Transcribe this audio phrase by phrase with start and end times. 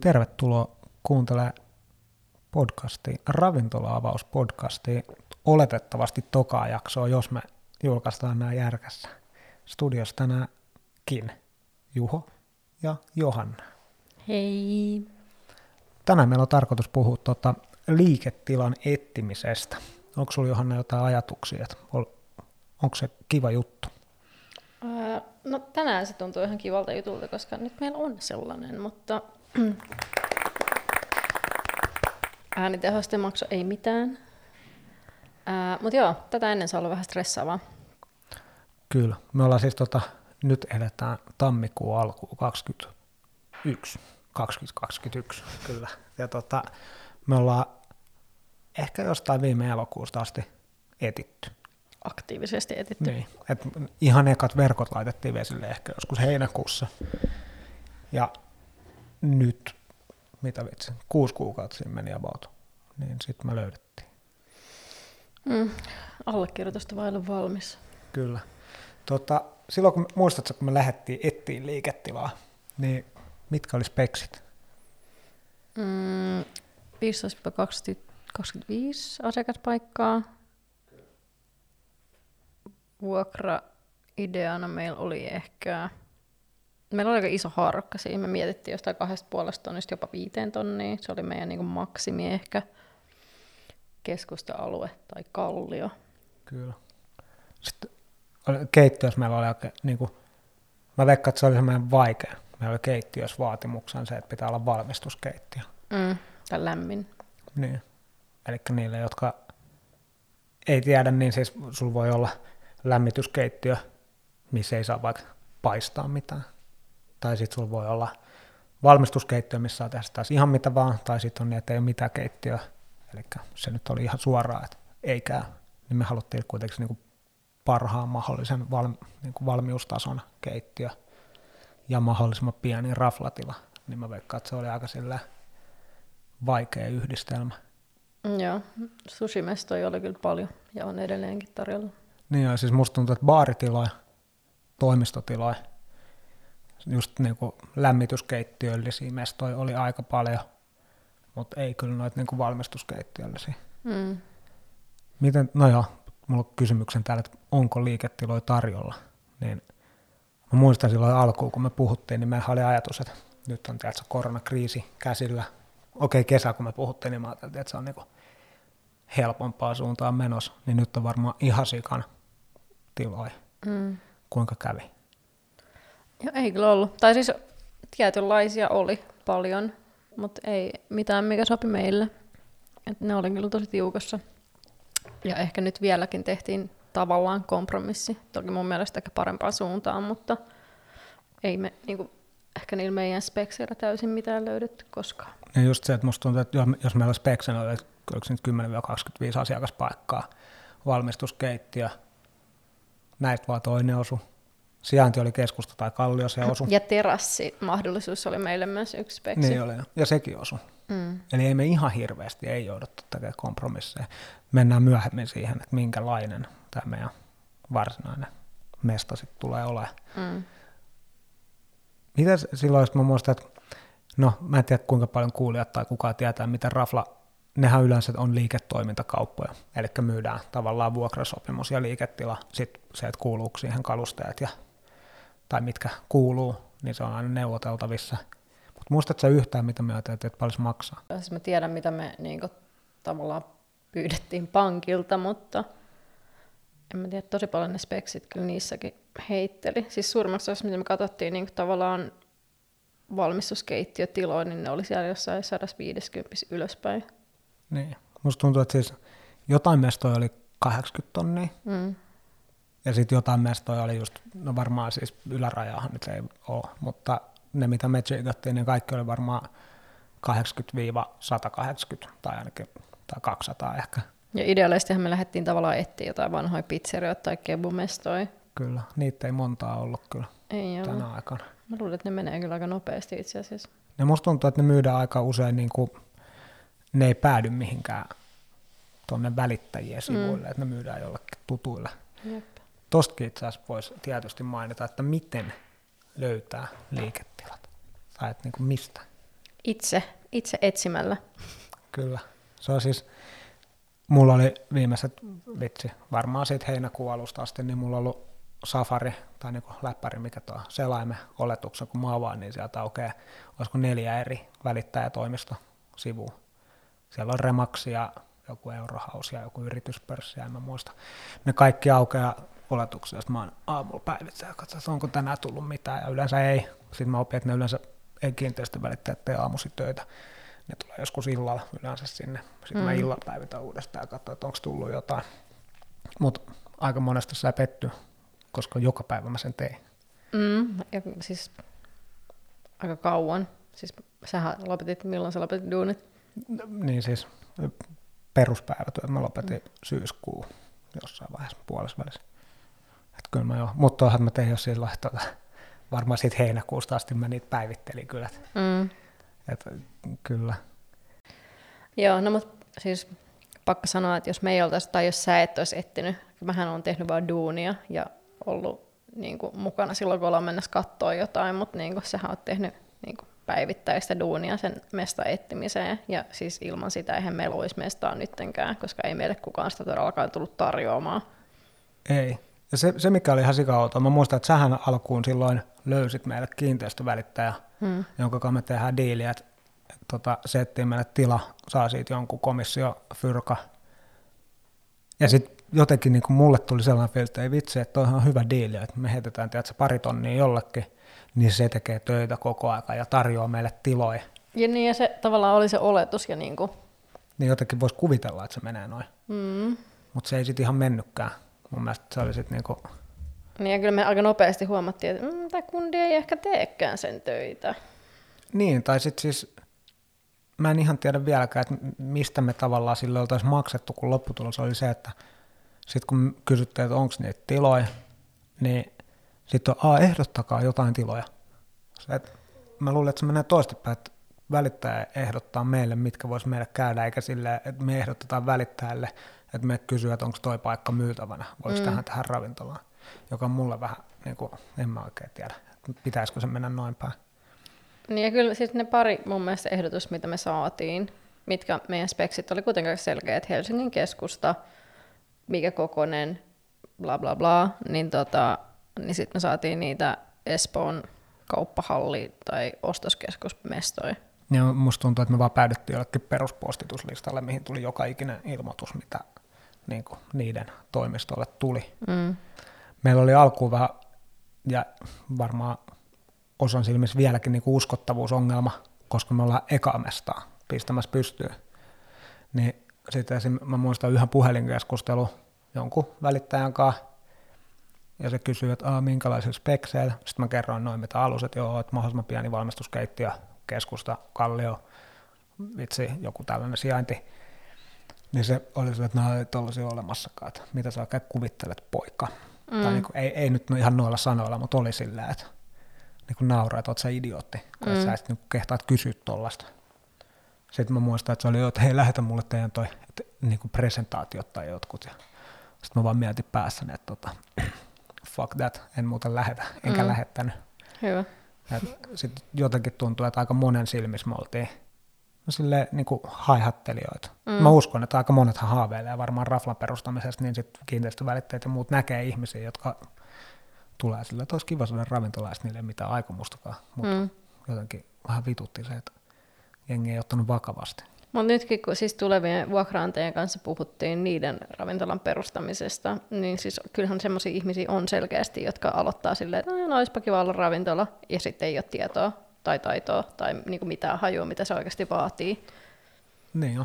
[0.00, 1.52] Tervetuloa kuuntelemaan
[2.52, 5.02] podcastia, ravintola-avauspodcastia,
[5.44, 7.40] oletettavasti tokaa jaksoa, jos me
[7.82, 9.08] julkaistaan nämä järkässä.
[9.64, 11.32] Studiossa tänäänkin
[11.94, 12.26] Juho
[12.82, 13.64] ja Johanna.
[14.28, 15.06] Hei.
[16.04, 17.54] Tänään meillä on tarkoitus puhua tuota
[17.88, 19.76] liiketilan etsimisestä.
[20.16, 21.76] Onko sinulla Johanna jotain ajatuksia, että
[22.82, 23.88] onko se kiva juttu?
[25.44, 29.22] No tänään se tuntuu ihan kivalta jutulta, koska nyt meillä on sellainen, mutta
[32.56, 34.18] äänitehosten ei mitään.
[35.46, 37.58] Ää, mutta joo, tätä ennen saa olla vähän stressaavaa.
[38.88, 39.16] Kyllä.
[39.32, 40.00] Me ollaan siis tota,
[40.44, 44.00] nyt eletään tammikuun alkuun 21,
[44.32, 45.88] 2021, kyllä.
[46.18, 46.62] Ja tota,
[47.26, 47.66] me ollaan
[48.78, 50.48] ehkä jostain viime elokuusta asti
[51.00, 51.50] etitty.
[52.04, 53.10] Aktiivisesti etitty.
[53.10, 53.68] Niin, et
[54.00, 56.86] ihan ekat verkot laitettiin vesille ehkä joskus heinäkuussa.
[58.12, 58.32] Ja
[59.20, 59.76] nyt,
[60.42, 62.50] mitä vitsi, kuusi kuukautta siinä meni about,
[62.98, 64.08] niin sitten me löydettiin.
[65.44, 65.70] Mm,
[66.26, 67.78] allekirjoitusta vailla valmis.
[68.12, 68.40] Kyllä.
[69.06, 72.30] Tota, silloin kun muistatko, kun me lähdettiin ettiin liiketilaa,
[72.78, 73.04] niin
[73.50, 74.42] mitkä oli speksit?
[75.76, 76.44] Mm, 15-25
[79.22, 80.22] asiakaspaikkaa.
[83.02, 83.60] Vuokra
[84.18, 85.90] ideana meillä oli ehkä,
[86.90, 90.96] meillä oli aika iso haarukka siinä, me mietittiin jostain kahdesta puolesta tonnista jopa viiteen tonnia,
[91.00, 92.62] se oli meidän niin maksimi ehkä,
[94.02, 95.90] keskusta-alue tai kallio.
[96.44, 96.72] Kyllä.
[97.60, 97.90] Sitten
[98.72, 100.10] keittiössä meillä oli oikein, niin kuin,
[100.96, 102.34] mä veikkaan, että se oli semmoinen vaikea.
[102.60, 105.62] Meillä oli keittiössä vaatimuksen se, että pitää olla valmistuskeittiö.
[105.90, 106.16] Mm,
[106.48, 107.06] tai lämmin.
[107.54, 107.82] Niin.
[108.48, 109.34] Eli niille, jotka
[110.66, 112.28] ei tiedä, niin siis sulla voi olla
[112.84, 113.76] lämmityskeittiö,
[114.50, 115.22] missä ei saa vaikka
[115.62, 116.44] paistaa mitään.
[117.20, 118.08] Tai sitten sulla voi olla
[118.82, 121.84] valmistuskeittiö, missä saa tehdä taas ihan mitä vaan, tai sitten on niin, että ei ole
[121.84, 122.58] mitään keittiöä.
[123.14, 123.24] Eli
[123.54, 125.42] se nyt oli ihan suoraan, että ei käy.
[125.88, 126.98] Niin me haluttiin kuitenkin niin kuin
[127.64, 128.88] parhaan mahdollisen val,
[129.22, 130.88] niin kuin valmiustason keittiö
[131.88, 133.54] ja mahdollisimman pieni raflatila.
[133.86, 135.18] Niin mä veikkaan, että se oli aika sillä
[136.46, 137.54] vaikea yhdistelmä.
[138.38, 138.60] Joo,
[139.08, 141.90] sushimestoja oli kyllä paljon ja on edelleenkin tarjolla.
[142.30, 143.90] Niin ja siis musta tuntuu, että baaritiloja,
[144.80, 145.54] toimistotiloja,
[146.86, 150.40] just niin kuin lämmityskeittiöllisiä mestoja oli aika paljon,
[151.34, 153.54] mutta ei kyllä noita niin valmistuskeittiöllisiä.
[153.84, 154.18] Mm.
[155.20, 155.84] Miten, no joo,
[156.26, 158.94] mulla on kysymyksen täällä, että onko liiketiloja tarjolla,
[159.40, 159.62] niin
[160.52, 163.12] mä muistan silloin alkuun, kun me puhuttiin, niin meillä oli ajatus, että
[163.48, 165.44] nyt on tietysti koronakriisi käsillä.
[165.94, 167.94] Okei, kesä kun me puhuttiin, niin mä ajattelin, että se on niin
[169.16, 172.04] helpompaa suuntaan menossa, niin nyt on varmaan ihan sikan
[172.94, 173.32] tiloja.
[173.66, 173.96] Mm.
[174.30, 174.90] Kuinka kävi?
[176.20, 176.96] Joo, ei kyllä ollut.
[176.96, 177.32] Tai siis
[177.96, 179.72] tietynlaisia oli paljon,
[180.16, 182.10] mutta ei mitään, mikä sopi meille.
[182.86, 184.18] Et ne oli kyllä tosi tiukassa.
[185.24, 188.18] Ja ehkä nyt vieläkin tehtiin tavallaan kompromissi.
[188.32, 190.36] Toki mun mielestä ehkä parempaan suuntaan, mutta
[191.42, 192.10] ei me niin kuin,
[192.56, 195.32] ehkä niillä meidän spekseillä täysin mitään löydetty koskaan.
[195.54, 197.74] Ja just se, että musta tuntuu, että jos meillä speksenä oli
[198.14, 200.30] 10-25 asiakaspaikkaa,
[200.86, 201.88] valmistuskeittiö,
[203.20, 204.20] näistä vaan toinen osu.
[204.82, 206.66] Sijainti oli keskusta tai kallio se osu.
[206.68, 209.48] Ja terassi mahdollisuus oli meille myös yksi speksi.
[209.48, 210.58] Niin oli, ja sekin osu.
[210.88, 211.20] Mm.
[211.32, 214.06] Eli ei me ihan hirveästi ei jouduttu tekemään kompromisseja.
[214.52, 217.10] Mennään myöhemmin siihen, että minkälainen tämä meidän
[217.72, 218.26] varsinainen
[218.82, 219.94] mesta sitten tulee olemaan.
[220.16, 220.42] Mm.
[222.16, 223.60] Mitä silloin, jos mä muistan, että
[224.16, 227.04] no mä en tiedä kuinka paljon kuulijat tai kukaan tietää, mitä Rafla,
[227.56, 233.82] nehän yleensä on liiketoimintakauppoja, eli myydään tavallaan vuokrasopimus ja liiketila, sitten se, että kuuluuko siihen
[233.82, 234.48] kalusteet ja,
[235.50, 238.16] tai mitkä kuuluu, niin se on aina neuvoteltavissa–
[238.90, 241.02] Muistatko yhtään, mitä me ajateltiin, että paljon se maksaa?
[241.14, 242.50] Siis mä tiedän, mitä me niin kuin,
[243.02, 243.44] tavallaan
[243.92, 245.64] pyydettiin pankilta, mutta
[246.94, 248.94] en mä tiedä, tosi paljon ne speksit kyllä niissäkin
[249.28, 249.86] heitteli.
[249.88, 252.12] Siis suurimmaksi osassa, mitä me katsottiin niin tavallaan
[253.16, 257.04] valmistuskeittiötiloja, niin ne oli siellä jossain 150 ylöspäin.
[257.70, 257.96] Niin.
[258.22, 258.94] Musta tuntuu, että siis
[259.48, 261.48] jotain mestoja oli 80 tonnia.
[261.64, 261.94] Mm.
[262.84, 267.20] Ja sitten jotain mestoja oli just, no varmaan siis ylärajaahan nyt ei ole, mutta
[267.52, 269.48] ne mitä me tsiikattiin, niin kaikki oli varmaan
[270.30, 272.68] 80-180 tai ainakin
[273.06, 274.00] tai 200 ehkä.
[274.34, 278.26] Ja ideaalistihan me lähdettiin tavallaan etsiä jotain vanhoja pizzerioita tai kebumestoja.
[278.54, 281.14] Kyllä, niitä ei montaa ollut kyllä ei tänä ole.
[281.14, 281.44] aikana.
[281.68, 283.68] Mä luulen, että ne menee kyllä aika nopeasti itse asiassa.
[283.98, 285.90] Ne musta tuntuu, että ne myydään aika usein, niin kuin,
[286.92, 288.08] ne ei päädy mihinkään
[289.06, 290.50] tuonne välittäjien sivuille, mm.
[290.50, 291.88] että ne myydään jollekin tutuille.
[292.24, 292.44] Jep.
[292.90, 295.52] Tostakin itse asiassa voisi tietysti mainita, että miten
[296.16, 297.70] löytää liiketilat?
[298.18, 299.00] Tai että niin kuin mistä?
[299.64, 300.02] Itse,
[300.32, 301.16] itse etsimällä.
[301.92, 302.18] Kyllä.
[302.60, 303.06] Se on siis,
[304.08, 305.20] mulla oli viimeiset,
[305.60, 308.30] vitsi, varmaan siitä heinäkuun alusta asti, niin mulla on ollut
[308.64, 313.12] Safari tai niin läppäri, mikä tuo selaimen oletuksen, kun mä avaan, niin sieltä aukeaa,
[313.58, 315.54] olisiko neljä eri välittäjätoimisto
[315.96, 316.40] sivua.
[317.10, 318.12] Siellä on Remax ja
[318.48, 320.92] joku Eurohaus ja joku yrityspörssi, en mä muista.
[321.44, 322.34] Ne kaikki aukeaa
[322.70, 326.68] oletuksia, josta mä oon aamulla päivittäin ja että onko tänään tullut mitään, ja yleensä ei.
[326.90, 327.80] Sitten mä opin, että ne yleensä
[328.22, 330.06] ei kiinteistövälittäjät tee aamusi töitä.
[330.68, 332.40] Ne tulee joskus illalla yleensä sinne.
[332.64, 332.84] Sitten mm.
[332.84, 335.22] mä illalla päivitän uudestaan ja katsoin, että onko tullut jotain.
[336.20, 337.90] Mutta aika monesti sä petty,
[338.52, 339.76] koska joka päivä mä sen tein.
[340.32, 341.50] Mm, ja siis
[342.78, 343.48] aika kauan.
[343.74, 343.94] Siis
[344.24, 345.98] sähän lopetit, milloin sä lopetit duunit?
[346.66, 347.28] Niin siis
[348.34, 349.70] peruspäivätyöt mä lopetin mm.
[349.84, 350.46] syyskuun
[351.02, 352.20] jossain vaiheessa puolessa välissä.
[353.20, 355.20] Et kyllä mä jo, mutta tuohan mä tein jo silloin, tota,
[355.92, 358.28] varmaan siitä heinäkuusta asti mä niitä päivittelin kyllä.
[358.54, 358.90] Mm.
[359.52, 359.64] Et,
[360.22, 360.54] kyllä.
[361.96, 363.08] Joo, no mutta siis
[363.64, 366.82] pakko sanoa, että jos me ei oltaisi, tai jos sä et olisi etsinyt, mähän on
[366.82, 368.06] tehnyt vaan duunia ja
[368.46, 372.44] ollut niin kuin, mukana silloin, kun ollaan mennessä katsoa jotain, mutta niin kuin, sähän oot
[372.44, 372.74] tehnyt
[373.06, 378.14] niin kuin, päivittäistä duunia sen mesta etsimiseen, ja siis ilman sitä eihän meillä olisi mestaa
[378.14, 381.22] nyttenkään, koska ei meille kukaan sitä todellakaan tullut tarjoamaan.
[382.10, 382.38] Ei.
[382.72, 386.48] Ja se, se mikä oli ihan sika mä muistan, että sähän alkuun silloin löysit meille
[386.56, 388.04] kiinteistövälittäjä, hmm.
[388.18, 389.44] jonka kanssa me tehdään diiliä, että
[390.10, 393.56] tota, se etsii meille tila, saa siitä jonkun komissio fyrka.
[395.20, 398.44] Ja sitten jotenkin niin mulle tuli sellainen fiilis, että ei vitsi, että toi on hyvä
[398.50, 400.84] diili, että me heitetään tiedätkö, pari tonnia jollekin,
[401.34, 404.22] niin se tekee töitä koko aika ja tarjoaa meille tiloja.
[404.54, 406.28] Ja niin, ja se tavallaan oli se oletus.
[406.28, 406.70] Ja niin, kuin...
[407.38, 409.04] niin jotenkin voisi kuvitella, että se menee noin.
[409.28, 409.76] Mm.
[410.14, 411.30] Mutta se ei sitten ihan mennytkään.
[411.70, 412.82] Mun mielestä se oli sitten niinku...
[413.58, 417.20] Niin ja kyllä me aika nopeasti huomattiin, että mm, tämä kundi ei ehkä teekään sen
[417.20, 417.74] töitä.
[418.52, 419.54] Niin, tai sitten siis
[420.58, 424.74] mä en ihan tiedä vieläkään, että mistä me tavallaan sille oltaisiin maksettu, kun lopputulos oli
[424.74, 425.10] se, että
[425.80, 427.84] sitten kun kysyttiin, että onko niitä tiloja,
[428.60, 428.92] niin
[429.46, 431.24] sitten on, a, ehdottakaa jotain tiloja.
[432.00, 432.30] Se, että
[432.78, 434.10] mä luulen, että se menee toistepäin, että
[434.50, 439.08] välittäjä ehdottaa meille, mitkä vois meille käydä, eikä sille, että me ehdotetaan välittäjälle,
[439.54, 441.84] että me kysyy, että onko toi paikka myytävänä, voiko mm.
[441.84, 442.80] tähän tähän ravintolaan,
[443.30, 445.54] joka on mulle vähän, niin kuin, en mä oikein tiedä,
[446.04, 447.12] pitäisikö se mennä noin päin.
[448.08, 451.08] Niin ja kyllä siis ne pari mun mielestä ehdotus, mitä me saatiin,
[451.46, 454.54] mitkä meidän speksit oli kuitenkin selkeä, että Helsingin keskusta,
[455.46, 456.42] mikä kokonen,
[457.02, 458.58] bla bla bla, niin, tota,
[458.98, 461.02] niin sitten me saatiin niitä Espoon
[461.46, 464.14] kauppahalli- tai ostoskeskusmestoja.
[464.50, 469.18] Ja musta tuntuu, että me vaan päädyttiin jollekin peruspostituslistalle, mihin tuli joka ikinen ilmoitus, mitä
[469.86, 471.92] niin kuin niiden toimistolle tuli.
[472.06, 472.36] Mm.
[473.02, 473.88] Meillä oli alkuun vähän,
[474.68, 474.84] ja
[475.38, 475.78] varmaan
[476.58, 478.70] osan silmissä vieläkin niin kuin uskottavuusongelma,
[479.08, 481.54] koska me ollaan ekamestaa pistämässä pystyyn.
[482.52, 482.74] Niin
[483.10, 483.58] sitten esim.
[483.64, 485.28] mä muistan yhden puhelinkeskustelu
[485.74, 487.04] jonkun välittäjän kanssa,
[488.18, 490.12] ja se kysyy, että Aa, minkälaisilla spekseillä.
[490.12, 493.30] Sitten mä kerroin noin, mitä alus, että joo, että mahdollisimman pieni valmistuskeittiö,
[493.66, 494.82] keskusta, kallio,
[495.76, 497.24] vitsi, joku tällainen sijainti.
[498.32, 502.28] Niin se oli se, että nämä ei tollaisia olemassakaan, että mitä sä oikein kuvittelet, poika.
[502.70, 502.82] Mm.
[502.82, 505.44] Tai niin kuin, ei, ei nyt ihan noilla sanoilla, mutta oli silleen, että
[506.28, 508.04] niin kuin nauraa, että oot sä idiootti, kun mm.
[508.04, 509.64] sä et niin kehtaat kysyä tollasta.
[510.70, 513.58] Sitten mä muistan, että se oli jo, että hei, lähetä mulle teidän toi että, niin
[513.58, 515.04] kuin presentaatiot tai jotkut.
[515.04, 515.10] Ja
[515.82, 517.30] sitten mä vaan mietin päässäni, että tota,
[518.30, 520.08] fuck that, en muuta lähetä, enkä mm.
[520.08, 520.54] lähettänyt.
[521.02, 521.24] Hyvä.
[522.14, 524.68] Sitten jotenkin tuntuu, että aika monen silmissä me oltiin
[525.50, 527.30] no silleen, niin kuin haihattelijoita.
[527.46, 527.52] Mm.
[527.52, 532.24] Mä uskon, että aika monethan haaveilee varmaan raflan perustamisesta, niin sitten kiinteistövälitteet ja muut näkee
[532.24, 532.96] ihmisiä, jotka
[533.98, 537.30] tulee sillä, että olisi kiva saada ravintolaista niille mitään aikomustakaan, mutta mm.
[537.68, 539.12] jotenkin vähän vitutti se, että
[539.88, 541.04] jengi ei ottanut vakavasti.
[541.32, 547.52] Mutta nytkin, kun siis tulevien vuokraantajien kanssa puhuttiin niiden ravintolan perustamisesta, niin siis kyllähän semmoisia
[547.52, 551.76] ihmisiä on selkeästi, jotka aloittaa silleen, että no, olisipa kiva olla ravintola, ja sitten ei
[551.76, 555.66] ole tietoa tai taitoa tai niinku mitään hajua, mitä se oikeasti vaatii.
[556.54, 556.84] Niin jo,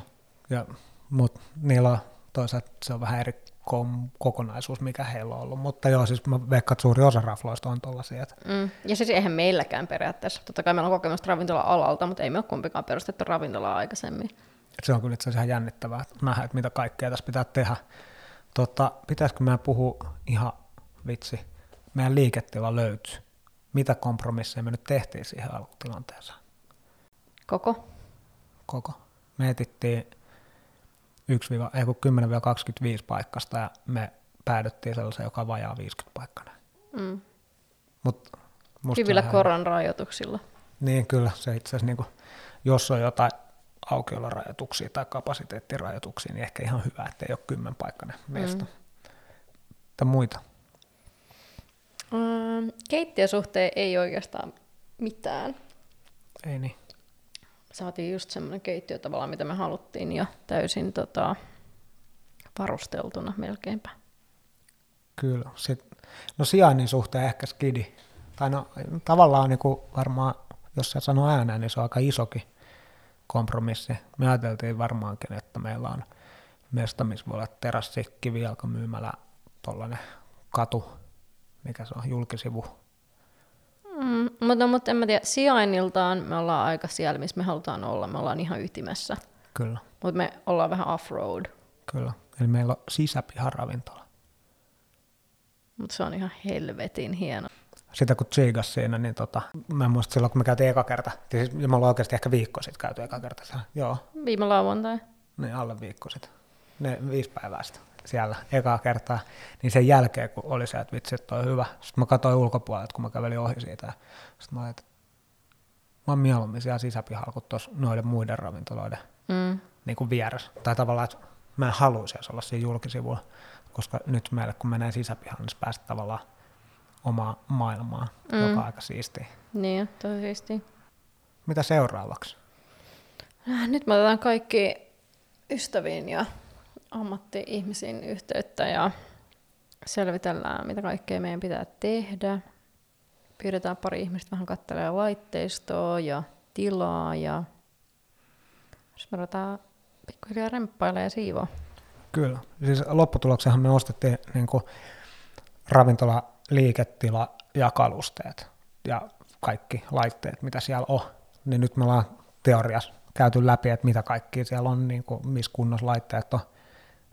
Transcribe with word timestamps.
ja, 0.50 0.66
mutta 1.10 1.42
niillä 1.62 1.90
on 1.90 1.98
toisaalta 2.34 2.72
se 2.84 2.94
on 2.94 3.02
vähän 3.02 3.20
eri 3.20 3.34
kom- 3.66 4.10
kokonaisuus, 4.20 4.82
mikä 4.82 5.04
heillä 5.04 5.36
on 5.36 5.42
ollut. 5.42 5.60
Mutta 5.60 5.90
joo, 5.90 6.06
siis 6.06 6.26
mä 6.26 6.50
veikkaan, 6.50 6.76
että 6.76 6.82
suuri 6.82 7.04
osa 7.04 7.22
rafloista 7.22 7.70
on 7.70 7.82
tuollaisia. 7.82 8.24
Että... 8.24 8.36
Mm. 8.46 8.70
Ja 8.86 8.96
siis 8.96 9.10
eihän 9.10 9.32
meilläkään 9.32 9.88
periaatteessa. 9.88 10.42
Totta 10.46 10.64
kai 10.64 10.74
meillä 10.74 10.88
on 10.88 10.94
kokemusta 10.94 11.28
ravintola-alalta, 11.28 12.08
mutta 12.08 12.24
ei 12.24 12.30
me 12.30 12.38
ole 12.38 12.44
kumpikaan 12.44 12.86
perustettu 12.86 13.24
ravintolaa 13.24 13.76
aikaisemmin. 13.76 14.30
Se 14.84 14.94
on 14.94 15.02
kyllä 15.02 15.14
itse 15.14 15.30
asiassa 15.30 15.40
ihan 15.40 15.50
jännittävää 15.50 16.04
nähdä, 16.22 16.44
että 16.44 16.56
mitä 16.56 16.70
kaikkea 16.70 17.10
tässä 17.10 17.26
pitää 17.26 17.44
tehdä. 17.44 17.76
Tota, 18.54 18.92
pitäisikö 19.08 19.44
meidän 19.44 19.60
puhua 19.60 19.98
ihan 20.28 20.54
vitsi, 21.08 21.40
meidän 21.94 22.16
liiketila 22.16 22.76
löytyy. 22.76 23.25
Mitä 23.76 23.96
kompromisseja 23.96 24.64
me 24.64 24.72
nyt 24.72 24.84
tehtiin 24.84 25.26
siihen 25.26 25.56
alkutilanteeseen? 25.56 26.40
Koko? 27.48 27.88
Koko. 28.66 28.94
Me 29.38 29.50
etittiin 29.50 30.08
10-25 31.32 33.04
paikkasta 33.08 33.58
ja 33.58 33.72
me 33.86 34.14
päädyttiin 34.46 34.96
sellaiseen, 34.96 35.24
joka 35.24 35.42
on 35.42 35.48
vajaa 35.48 35.78
50 35.78 36.12
paikkana. 36.14 36.52
Mm. 37.00 37.22
Mut 38.04 38.30
Hyvillä 38.98 39.22
koron 39.22 39.66
rajoituksilla. 39.66 40.40
Niin, 40.80 41.08
kyllä. 41.08 41.32
Se 41.36 41.56
itse 41.56 41.70
asiassa 41.70 41.86
niin 41.86 42.06
jos 42.66 42.92
on 42.92 43.02
jotain 43.02 43.32
aukiolorajoituksia 43.92 44.90
tai 44.90 45.06
kapasiteettirajoituksia, 45.10 46.34
niin 46.34 46.44
ehkä 46.44 46.64
ihan 46.64 46.84
hyvä, 46.86 47.06
että 47.12 47.26
ei 47.30 47.34
ole 47.34 47.40
kymmenpaikkainen 47.48 48.18
mesta. 48.28 48.66
Mm. 48.66 48.72
Tai 49.98 50.06
muita? 50.06 50.40
Mm, 52.12 52.72
keittiösuhteen 52.90 53.72
ei 53.76 53.98
oikeastaan 53.98 54.54
mitään. 54.98 55.56
Ei 56.46 56.60
niin. 56.60 56.76
Saatiin 57.74 58.14
just 58.14 58.30
semmoinen 58.30 58.62
keittiö 58.62 59.00
tavallaan, 59.00 59.30
mitä 59.30 59.44
me 59.44 59.54
haluttiin 59.54 60.12
ja 60.12 60.26
täysin 60.48 60.94
tota, 60.94 61.36
varusteltuna 62.60 63.34
melkeinpä. 63.38 63.90
Kyllä. 65.16 65.50
Sit, 65.56 65.86
no 66.38 66.46
sijainnin 66.46 66.88
suhteen 66.88 67.26
ehkä 67.26 67.46
skidi. 67.46 67.86
Tai 68.36 68.50
no 68.50 68.68
tavallaan 69.06 69.50
niin 69.50 69.60
kuin 69.60 69.80
varmaan, 69.98 70.36
jos 70.76 70.92
sä 70.92 71.00
sanoo 71.00 71.30
ääneen, 71.30 71.62
niin 71.62 71.70
se 71.70 71.80
on 71.80 71.84
aika 71.84 72.00
isokin 72.00 72.42
kompromissi. 73.28 73.94
Me 74.18 74.30
ajateltiin 74.30 74.78
varmaankin, 74.78 75.34
että 75.34 75.60
meillä 75.60 75.90
on 75.90 76.04
mesta, 76.72 77.04
missä 77.04 77.26
voi 77.28 77.36
olla 77.36 77.48
terassi, 77.48 78.06
kivijalkamyymälä, 78.22 79.14
tuollainen 79.62 80.00
katu, 80.50 80.86
mikä 81.66 81.86
se 81.86 81.94
on, 81.98 82.10
julkisivu. 82.10 82.66
Mm, 84.02 84.30
mutta, 84.40 84.68
mutta 84.68 84.92
en 84.92 84.98
mä 84.98 85.06
tiedä, 85.06 85.26
sijainniltaan 85.26 86.18
me 86.24 86.38
ollaan 86.38 86.66
aika 86.68 86.88
siellä, 86.88 87.20
missä 87.20 87.38
me 87.38 87.44
halutaan 87.44 87.84
olla. 87.84 88.08
Me 88.08 88.18
ollaan 88.18 88.40
ihan 88.40 88.62
ytimessä. 88.62 89.18
Kyllä. 89.54 89.80
Mutta 90.04 90.18
me 90.18 90.34
ollaan 90.46 90.70
vähän 90.70 90.88
off-road. 90.88 91.46
Kyllä. 91.92 92.12
Eli 92.40 92.48
meillä 92.48 92.74
on 92.74 92.84
sisäpiharavintola. 92.90 94.06
Mutta 95.78 95.96
se 95.96 96.04
on 96.04 96.14
ihan 96.14 96.32
helvetin 96.46 97.14
hieno. 97.14 97.48
Sitä 97.94 98.16
kun 98.16 98.28
tsiigas 98.28 98.74
siinä, 98.74 98.98
niin 98.98 99.16
tota, 99.16 99.42
mä 99.74 99.90
muistan 99.90 100.14
silloin, 100.14 100.32
kun 100.32 100.40
me 100.40 100.44
käytiin 100.44 100.70
eka 100.70 100.84
kerta, 100.84 101.12
siis 101.32 101.52
me 101.52 101.76
ollaan 101.76 101.90
oikeasti 101.90 102.16
ehkä 102.16 102.32
viikko 102.32 102.62
sitten 102.62 102.80
käyty 102.80 103.04
eka 103.04 103.20
kerta. 103.20 103.60
Joo. 103.76 103.98
Viime 104.26 104.46
lauantai. 104.46 105.00
Niin, 105.38 105.56
alle 105.56 105.80
viikko 105.80 106.10
sitten. 106.10 106.30
Ne 106.80 107.00
viisi 107.10 107.30
päivää 107.30 107.64
sitten 107.64 107.84
siellä 108.06 108.36
ekaa 108.52 108.78
kertaa, 108.78 109.20
niin 109.64 109.72
sen 109.72 109.88
jälkeen, 109.88 110.30
kun 110.30 110.44
oli 110.46 110.68
se, 110.68 110.78
että 110.78 110.96
vitsi, 110.96 111.16
että 111.16 111.36
on 111.36 111.46
hyvä. 111.46 111.66
Sitten 111.82 112.02
mä 112.02 112.06
katsoin 112.06 112.36
ulkopuolelta, 112.36 112.94
kun 112.94 113.02
mä 113.02 113.10
kävelin 113.10 113.40
ohi 113.40 113.54
siitä. 113.58 113.94
Sitten 114.40 114.58
mä 114.58 114.60
olin, 114.60 114.70
että 114.70 114.84
mä 116.08 116.12
oon 116.12 116.20
mieluummin 116.20 116.62
siellä 116.62 116.78
sisäpihalla 116.78 117.32
kuin 117.32 117.46
tuossa 117.50 117.72
noiden 117.74 118.08
muiden 118.08 118.40
ravintoloiden 118.40 119.00
mm. 119.28 119.60
niin 119.86 119.96
kuin 119.96 120.10
vieressä. 120.10 120.52
Tai 120.64 120.76
tavallaan, 120.76 121.06
että 121.06 121.18
mä 121.58 121.68
en 121.68 121.74
haluaisi 121.76 122.18
olla 122.32 122.42
siinä 122.42 122.64
julkisivulla, 122.64 123.24
koska 123.74 124.00
nyt 124.06 124.30
meille, 124.32 124.54
kun 124.54 124.70
menee 124.70 124.92
sisäpihalle, 124.92 125.46
niin 125.46 125.58
päästä 125.60 125.86
tavallaan 125.88 126.22
omaa 127.04 127.44
maailmaa, 127.48 128.08
mm. 128.32 128.40
joka 128.40 128.60
on 128.60 128.66
aika 128.66 128.82
siistiä. 128.82 129.26
Niin, 129.54 129.90
tosi 130.02 130.22
siistiä. 130.22 130.60
Mitä 131.46 131.64
seuraavaksi? 131.64 132.38
Äh, 133.50 133.68
nyt 133.68 133.88
me 133.88 133.94
otetaan 133.94 134.20
kaikki 134.20 134.76
ystäviin 135.50 136.10
ja 136.10 136.26
ammatti-ihmisiin 136.96 138.04
yhteyttä 138.04 138.68
ja 138.68 138.92
selvitellään, 139.86 140.68
mitä 140.68 140.82
kaikkea 140.82 141.20
meidän 141.20 141.40
pitää 141.40 141.66
tehdä. 141.80 142.40
Pyydetään 143.44 143.78
pari 143.78 144.02
ihmistä 144.02 144.32
vähän 144.32 144.46
katselemaan 144.46 144.98
laitteistoa 144.98 146.00
ja 146.00 146.24
tilaa 146.54 147.16
ja 147.16 147.44
jos 148.94 149.12
me 149.12 149.16
ruvetaan 149.16 149.60
pikkuhiljaa 150.08 150.50
remppailemaan 150.50 151.04
ja 151.04 151.10
siivoa. 151.10 151.48
Kyllä. 152.12 152.40
Siis 152.66 152.84
lopputuloksenhan 152.88 153.62
me 153.62 153.70
ostettiin 153.70 154.18
niin 154.34 154.48
ravintola, 155.70 156.24
liiketila 156.50 157.36
ja 157.54 157.72
kalusteet 157.72 158.48
ja 158.88 159.02
kaikki 159.40 159.84
laitteet, 159.92 160.42
mitä 160.42 160.60
siellä 160.60 160.86
on. 160.90 161.02
Niin 161.46 161.62
nyt 161.62 161.78
me 161.78 161.84
ollaan 161.84 162.06
teoriassa 162.44 162.94
käyty 163.14 163.46
läpi, 163.46 163.70
että 163.70 163.86
mitä 163.86 164.04
kaikki 164.04 164.46
siellä 164.46 164.70
on, 164.70 164.88
niin 164.88 165.04
kuin, 165.04 165.28
missä 165.28 165.52
kunnossa 165.54 165.86
laitteet 165.86 166.34
on 166.34 166.40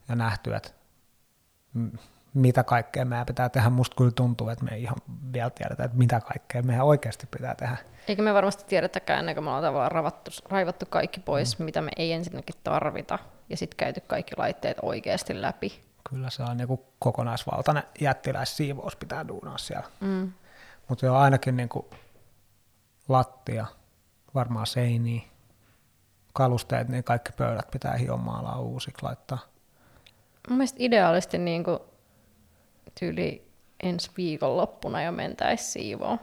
ja 0.09 0.15
nähty, 0.15 0.55
että 0.55 0.71
mitä 2.35 2.65
kaikkea 2.65 3.05
meidän 3.05 3.27
pitää 3.27 3.49
tehdä. 3.49 3.71
Musta 3.71 3.97
kyllä 3.97 4.11
tuntuu, 4.11 4.49
että 4.49 4.65
me 4.65 4.71
ei 4.75 4.83
ihan 4.83 4.97
vielä 5.33 5.51
tiedetä, 5.51 5.85
että 5.85 5.99
mitä 5.99 6.21
kaikkea 6.21 6.63
meidän 6.63 6.87
oikeasti 6.87 7.27
pitää 7.31 7.55
tehdä. 7.55 7.77
Eikä 8.09 8.23
me 8.23 8.35
varmasti 8.35 8.65
tiedetäkään 8.65 9.19
ennen 9.19 9.35
kuin 9.35 9.45
me 9.45 9.51
ollaan 9.51 9.65
tavallaan 9.65 9.93
ravattu, 9.93 10.31
raivattu 10.49 10.87
kaikki 10.87 11.21
pois, 11.21 11.59
mm. 11.59 11.65
mitä 11.65 11.81
me 11.83 11.91
ei 11.97 12.13
ensinnäkin 12.13 12.55
tarvita, 12.65 13.19
ja 13.49 13.57
sitten 13.57 13.77
käyty 13.77 14.01
kaikki 14.01 14.35
laitteet 14.37 14.77
oikeasti 14.83 15.43
läpi. 15.43 15.81
Kyllä 16.11 16.31
se 16.31 16.43
on 16.43 16.57
niin 16.57 16.81
kokonaisvaltainen 16.99 17.83
jättiläissiivous 18.01 18.97
pitää 18.97 19.29
duunaa 19.29 19.59
siellä. 19.59 19.87
Mm. 20.01 20.33
Mutta 20.89 21.07
jo 21.07 21.17
ainakin 21.17 21.57
niin 21.57 21.69
kuin 21.69 21.87
lattia, 23.09 23.67
varmaan 24.35 24.67
seiniä, 24.67 25.23
kalusteet, 26.33 26.89
niin 26.89 27.05
kaikki 27.05 27.33
pöydät 27.33 27.71
pitää 27.71 27.97
hiomaalaa 27.97 28.61
uusiksi 28.61 29.03
laittaa 29.03 29.52
mun 30.49 30.59
mielestä 30.59 30.77
ideaalisti 30.81 31.39
niin 31.39 31.65
kuin 31.65 31.79
tyyli 33.01 33.53
ensi 33.83 34.11
viikonloppuna 34.17 35.03
jo 35.03 35.13
mentäisi 35.13 35.65
siivoon. 35.65 36.21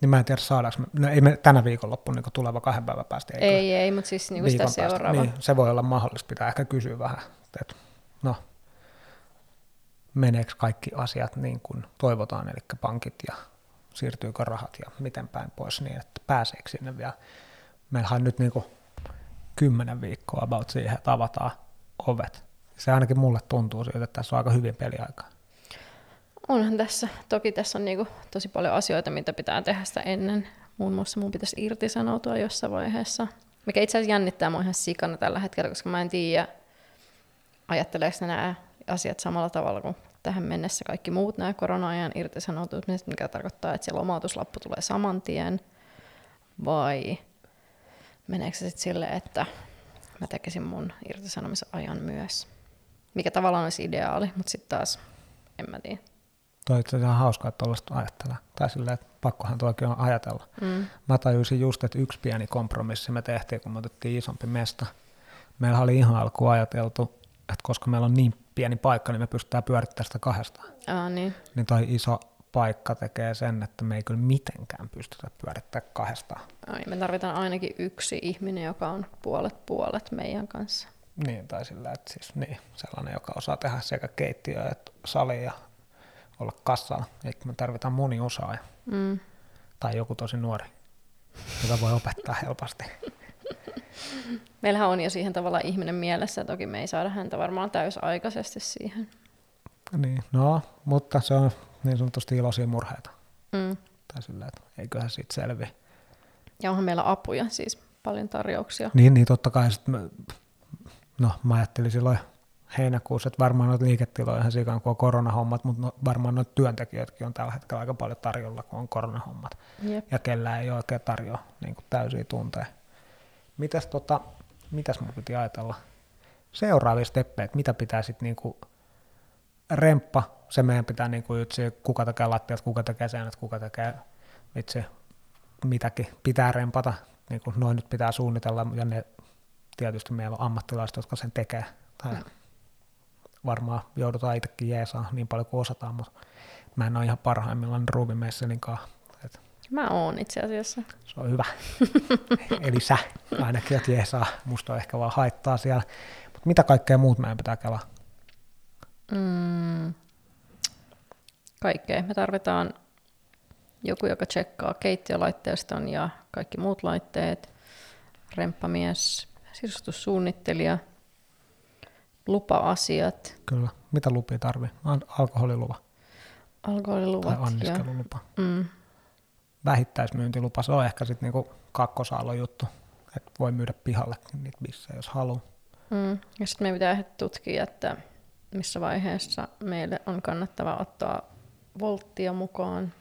Niin 0.00 0.08
mä 0.08 0.18
en 0.18 0.24
tiedä 0.24 0.40
saadaanko 0.40 0.78
me, 0.78 0.86
no 1.00 1.08
ei 1.08 1.20
me 1.20 1.36
tänä 1.36 1.64
viikonloppuna 1.64 2.20
niin 2.20 2.32
tuleva 2.32 2.60
kahden 2.60 2.84
päivän 2.84 3.04
päästä. 3.04 3.34
Ei, 3.38 3.48
ei, 3.48 3.72
ei 3.72 3.90
mutta 3.90 4.08
siis 4.08 4.30
niin 4.30 4.50
sitä 4.50 4.66
seuraava. 4.66 5.22
Niin, 5.22 5.34
se 5.38 5.56
voi 5.56 5.70
olla 5.70 5.82
mahdollista, 5.82 6.28
pitää 6.28 6.48
ehkä 6.48 6.64
kysyä 6.64 6.98
vähän, 6.98 7.18
että 7.60 7.74
no, 8.22 8.36
meneekö 10.14 10.52
kaikki 10.56 10.90
asiat 10.94 11.36
niin 11.36 11.60
kuin 11.62 11.84
toivotaan, 11.98 12.48
eli 12.48 12.78
pankit 12.80 13.14
ja 13.28 13.36
siirtyykö 13.94 14.44
rahat 14.44 14.76
ja 14.84 14.90
miten 14.98 15.28
päin 15.28 15.50
pois 15.56 15.80
niin, 15.80 15.96
että 15.96 16.20
pääseekö 16.26 16.68
sinne 16.68 16.96
vielä. 16.96 17.12
Meillähän 17.90 18.16
on 18.16 18.24
nyt 18.24 18.38
niin 18.38 18.52
kuin 18.52 18.64
kymmenen 19.56 20.00
viikkoa 20.00 20.40
about 20.42 20.70
siihen, 20.70 20.94
että 20.96 21.12
avataan 21.12 21.50
ovet 22.06 22.44
se 22.76 22.92
ainakin 22.92 23.18
mulle 23.18 23.38
tuntuu 23.48 23.84
siltä, 23.84 24.04
että 24.04 24.20
tässä 24.20 24.36
on 24.36 24.38
aika 24.38 24.50
hyvin 24.50 24.76
peliaikaa. 24.76 25.28
Onhan 26.48 26.76
tässä. 26.76 27.08
Toki 27.28 27.52
tässä 27.52 27.78
on 27.78 27.84
niinku 27.84 28.08
tosi 28.30 28.48
paljon 28.48 28.74
asioita, 28.74 29.10
mitä 29.10 29.32
pitää 29.32 29.62
tehdä 29.62 29.84
sitä 29.84 30.00
ennen. 30.00 30.48
Muun 30.78 30.92
muassa 30.92 31.20
mun 31.20 31.30
pitäisi 31.30 31.56
irtisanoutua 31.58 32.38
jossain 32.38 32.72
vaiheessa. 32.72 33.26
Mikä 33.66 33.80
itse 33.80 33.98
asiassa 33.98 34.10
jännittää 34.10 34.50
mua 34.50 34.60
ihan 34.60 34.74
sikana 34.74 35.16
tällä 35.16 35.38
hetkellä, 35.38 35.68
koska 35.68 35.88
mä 35.88 36.00
en 36.00 36.08
tiedä, 36.08 36.48
ajatteleeko 37.68 38.16
nämä 38.20 38.54
asiat 38.86 39.20
samalla 39.20 39.50
tavalla 39.50 39.80
kuin 39.80 39.96
tähän 40.22 40.42
mennessä 40.42 40.84
kaikki 40.84 41.10
muut 41.10 41.38
nämä 41.38 41.54
korona-ajan 41.54 42.12
irtisanoutumiset, 42.14 43.06
mikä 43.06 43.28
tarkoittaa, 43.28 43.74
että 43.74 43.84
se 43.84 43.92
lomautuslappu 43.92 44.60
tulee 44.60 44.80
saman 44.80 45.22
tien, 45.22 45.60
vai 46.64 47.18
meneekö 48.26 48.56
se 48.56 48.68
sitten 48.68 48.82
silleen, 48.82 49.12
että 49.12 49.46
mä 50.20 50.26
tekisin 50.26 50.62
mun 50.62 50.92
irtisanomisajan 51.08 52.02
myös 52.02 52.55
mikä 53.16 53.30
tavallaan 53.30 53.64
olisi 53.64 53.84
ideaali, 53.84 54.32
mutta 54.36 54.50
sitten 54.50 54.78
taas 54.78 54.98
en 55.58 55.70
mä 55.70 55.80
tiedä. 55.80 55.98
Toi 56.64 56.82
on 56.92 57.00
ihan 57.00 57.16
hauskaa, 57.16 57.48
että 57.48 57.58
tuollaista 57.58 57.94
ajatella. 57.94 58.36
Tai 58.58 58.70
silleen, 58.70 58.94
että 58.94 59.06
pakkohan 59.20 59.58
tuokin 59.58 59.88
on 59.88 59.98
ajatella. 59.98 60.48
Mm. 60.60 60.86
Mä 61.08 61.18
tajusin 61.18 61.60
just, 61.60 61.84
että 61.84 61.98
yksi 61.98 62.18
pieni 62.22 62.46
kompromissi 62.46 63.12
me 63.12 63.22
tehtiin, 63.22 63.60
kun 63.60 63.72
me 63.72 63.78
otettiin 63.78 64.18
isompi 64.18 64.46
mesta. 64.46 64.86
Meillä 65.58 65.78
oli 65.78 65.96
ihan 65.98 66.16
alkuun 66.16 66.50
ajateltu, 66.50 67.02
että 67.38 67.62
koska 67.62 67.90
meillä 67.90 68.04
on 68.04 68.14
niin 68.14 68.34
pieni 68.54 68.76
paikka, 68.76 69.12
niin 69.12 69.20
me 69.20 69.26
pystytään 69.26 69.62
pyörittämään 69.62 70.06
sitä 70.06 70.18
kahdestaan. 70.18 70.68
Aa, 70.86 71.08
niin. 71.08 71.34
niin 71.54 71.66
toi 71.66 71.84
iso 71.88 72.20
paikka 72.52 72.94
tekee 72.94 73.34
sen, 73.34 73.62
että 73.62 73.84
me 73.84 73.96
ei 73.96 74.02
kyllä 74.02 74.20
mitenkään 74.20 74.88
pystytä 74.88 75.30
pyörittämään 75.44 75.90
kahdestaan. 75.92 76.40
Ai, 76.66 76.80
me 76.86 76.96
tarvitaan 76.96 77.36
ainakin 77.36 77.74
yksi 77.78 78.18
ihminen, 78.22 78.64
joka 78.64 78.88
on 78.88 79.06
puolet 79.22 79.66
puolet 79.66 80.12
meidän 80.12 80.48
kanssa. 80.48 80.88
Niin, 81.16 81.48
tai 81.48 81.64
sillä, 81.64 81.92
että 81.92 82.12
siis 82.12 82.34
niin, 82.34 82.58
sellainen, 82.74 83.14
joka 83.14 83.32
osaa 83.36 83.56
tehdä 83.56 83.80
sekä 83.80 84.08
keittiöä 84.08 84.68
että 84.68 84.92
salia 85.04 85.42
ja 85.42 85.52
olla 86.40 86.52
kassalla. 86.64 87.04
Eli 87.24 87.32
me 87.44 87.54
tarvitaan 87.56 87.92
moni 87.92 88.20
osaaja. 88.20 88.58
Mm. 88.86 89.20
Tai 89.80 89.96
joku 89.96 90.14
tosi 90.14 90.36
nuori, 90.36 90.66
joka 91.62 91.80
voi 91.80 91.92
opettaa 91.92 92.34
helposti. 92.42 92.84
Meillähän 94.62 94.88
on 94.88 95.00
jo 95.00 95.10
siihen 95.10 95.32
tavalla 95.32 95.60
ihminen 95.64 95.94
mielessä, 95.94 96.44
toki 96.44 96.66
me 96.66 96.80
ei 96.80 96.86
saada 96.86 97.08
häntä 97.08 97.38
varmaan 97.38 97.70
täysaikaisesti 97.70 98.60
siihen. 98.60 99.10
Niin, 99.96 100.24
no, 100.32 100.62
mutta 100.84 101.20
se 101.20 101.34
on 101.34 101.50
niin 101.84 101.98
sanotusti 101.98 102.36
iloisia 102.36 102.66
murheita. 102.66 103.10
Mm. 103.52 103.76
Tai 104.14 104.22
sillä, 104.22 104.46
että 104.46 104.60
eiköhän 104.78 105.10
siitä 105.10 105.34
selvi. 105.34 105.74
Ja 106.62 106.70
onhan 106.70 106.84
meillä 106.84 107.10
apuja, 107.10 107.48
siis 107.48 107.78
paljon 108.02 108.28
tarjouksia. 108.28 108.90
Niin, 108.94 109.14
niin 109.14 109.26
totta 109.26 109.50
kai. 109.50 109.72
Sit 109.72 109.88
me, 109.88 109.98
no 111.20 111.30
mä 111.44 111.54
ajattelin 111.54 111.90
silloin 111.90 112.18
heinäkuussa, 112.78 113.28
että 113.28 113.38
varmaan 113.38 113.68
noita 113.68 113.84
liiketiloja 113.84 114.38
ihan 114.38 114.52
sikaan 114.52 114.80
kuin 114.80 114.90
on 114.90 114.96
koronahommat, 114.96 115.64
mutta 115.64 115.82
no, 115.82 115.94
varmaan 116.04 116.34
noita 116.34 116.50
työntekijöitäkin 116.54 117.26
on 117.26 117.34
tällä 117.34 117.52
hetkellä 117.52 117.80
aika 117.80 117.94
paljon 117.94 118.18
tarjolla, 118.22 118.62
kun 118.62 118.78
on 118.78 118.88
koronahommat. 118.88 119.58
Jep. 119.82 120.12
Ja 120.12 120.18
kellään 120.18 120.62
ei 120.62 120.70
oikein 120.70 121.00
tarjoa 121.00 121.38
niin 121.60 121.76
täysiä 121.90 122.24
tunteja. 122.24 122.66
Mitäs, 123.56 123.86
tota, 123.86 124.20
mitäs 124.70 125.00
mun 125.00 125.12
piti 125.12 125.36
ajatella? 125.36 125.74
Seuraavia 126.52 127.04
steppejä, 127.04 127.44
että 127.44 127.56
mitä 127.56 127.74
pitää 127.74 128.02
sitten 128.02 128.26
niin 128.26 128.56
remppa, 129.70 130.22
se 130.48 130.62
meidän 130.62 130.84
pitää 130.84 131.08
niin 131.08 131.22
kuin 131.22 131.46
kuka 131.82 132.04
tekee 132.04 132.26
lattiat, 132.26 132.60
kuka 132.60 132.82
tekee 132.82 133.08
säännöt, 133.08 133.36
kuka 133.36 133.58
tekee 133.58 133.94
itse 134.56 134.84
mitäkin 135.64 136.06
pitää 136.22 136.52
rempata 136.52 136.94
niin 137.30 137.40
kuin 137.40 137.60
noin 137.60 137.76
nyt 137.76 137.88
pitää 137.90 138.12
suunnitella, 138.12 138.66
ja 138.74 138.84
ne 138.84 139.04
tietysti 139.76 140.12
meillä 140.12 140.36
on 140.36 140.46
ammattilaiset, 140.46 140.96
jotka 140.96 141.16
sen 141.16 141.32
tekee. 141.32 141.64
Tai 142.02 142.14
Mm. 142.14 142.20
varmaan 143.46 143.80
joudutaan 143.96 144.36
itsekin 144.36 144.68
jeesaa 144.68 145.08
niin 145.12 145.28
paljon 145.28 145.46
kuin 145.46 145.60
osataan, 145.60 145.94
mutta 145.94 146.12
mä 146.76 146.86
en 146.86 146.96
ole 146.96 147.04
ihan 147.04 147.18
parhaimmillaan 147.18 147.84
kanssa. 148.60 148.86
Et 149.24 149.40
Mä 149.70 149.88
oon 149.88 150.18
itse 150.18 150.40
asiassa. 150.40 150.82
se 151.06 151.20
on 151.20 151.30
hyvä. 151.30 151.44
Eli 152.68 152.80
sä 152.80 152.98
ainakin, 153.42 153.76
että 153.76 153.92
jeesaa. 153.92 154.26
Musta 154.44 154.72
on 154.72 154.78
ehkä 154.78 154.98
vaan 154.98 155.12
haittaa 155.14 155.56
siellä. 155.56 155.82
Mutta 156.24 156.40
mitä 156.46 156.62
kaikkea 156.64 156.98
muut 156.98 157.18
meidän 157.18 157.36
pitää 157.36 157.56
kelaa? 157.56 157.80
Mm, 159.12 159.94
kaikkea. 161.60 162.02
Me 162.02 162.14
tarvitaan 162.14 162.74
joku, 163.82 164.06
joka 164.06 164.26
tsekkaa 164.26 164.74
keittiölaitteiston 164.74 165.88
ja 165.88 166.08
kaikki 166.30 166.58
muut 166.58 166.82
laitteet, 166.82 167.52
remppamies, 168.34 169.28
sisustussuunnittelija, 169.60 170.78
lupa-asiat, 172.26 173.36
Kyllä. 173.46 173.68
Mitä 173.92 174.10
lupia 174.10 174.38
tarvii? 174.38 174.68
Al- 174.84 175.00
Alkoholilupa 175.18 175.74
tai 176.62 176.74
alkoholiluvat 176.74 177.32
ja 177.38 177.44
anniskelulupa. 177.46 178.18
mm, 178.36 178.64
Vähittäismyyntilupa, 179.64 180.62
se 180.62 180.72
on 180.72 180.84
ehkä 180.84 181.04
sitten 181.04 181.26
niinku 181.26 181.52
kakkosaallon 181.72 182.38
juttu. 182.38 182.66
Että 183.16 183.30
voi 183.38 183.52
myydä 183.52 183.72
pihalle 183.84 184.16
niitä 184.42 184.58
bissejä, 184.62 184.96
jos 184.96 185.08
haluaa. 185.08 185.40
mm. 185.90 186.18
Ja 186.40 186.46
sitten 186.46 186.64
meidän 186.64 186.96
pitää 186.98 187.14
tutkia, 187.18 187.62
että 187.62 187.96
missä 188.54 188.80
vaiheessa 188.80 189.48
meille 189.64 190.00
on 190.06 190.22
kannattava 190.22 190.76
ottaa 190.80 191.22
volttia 191.80 192.32
mukaan. 192.32 192.92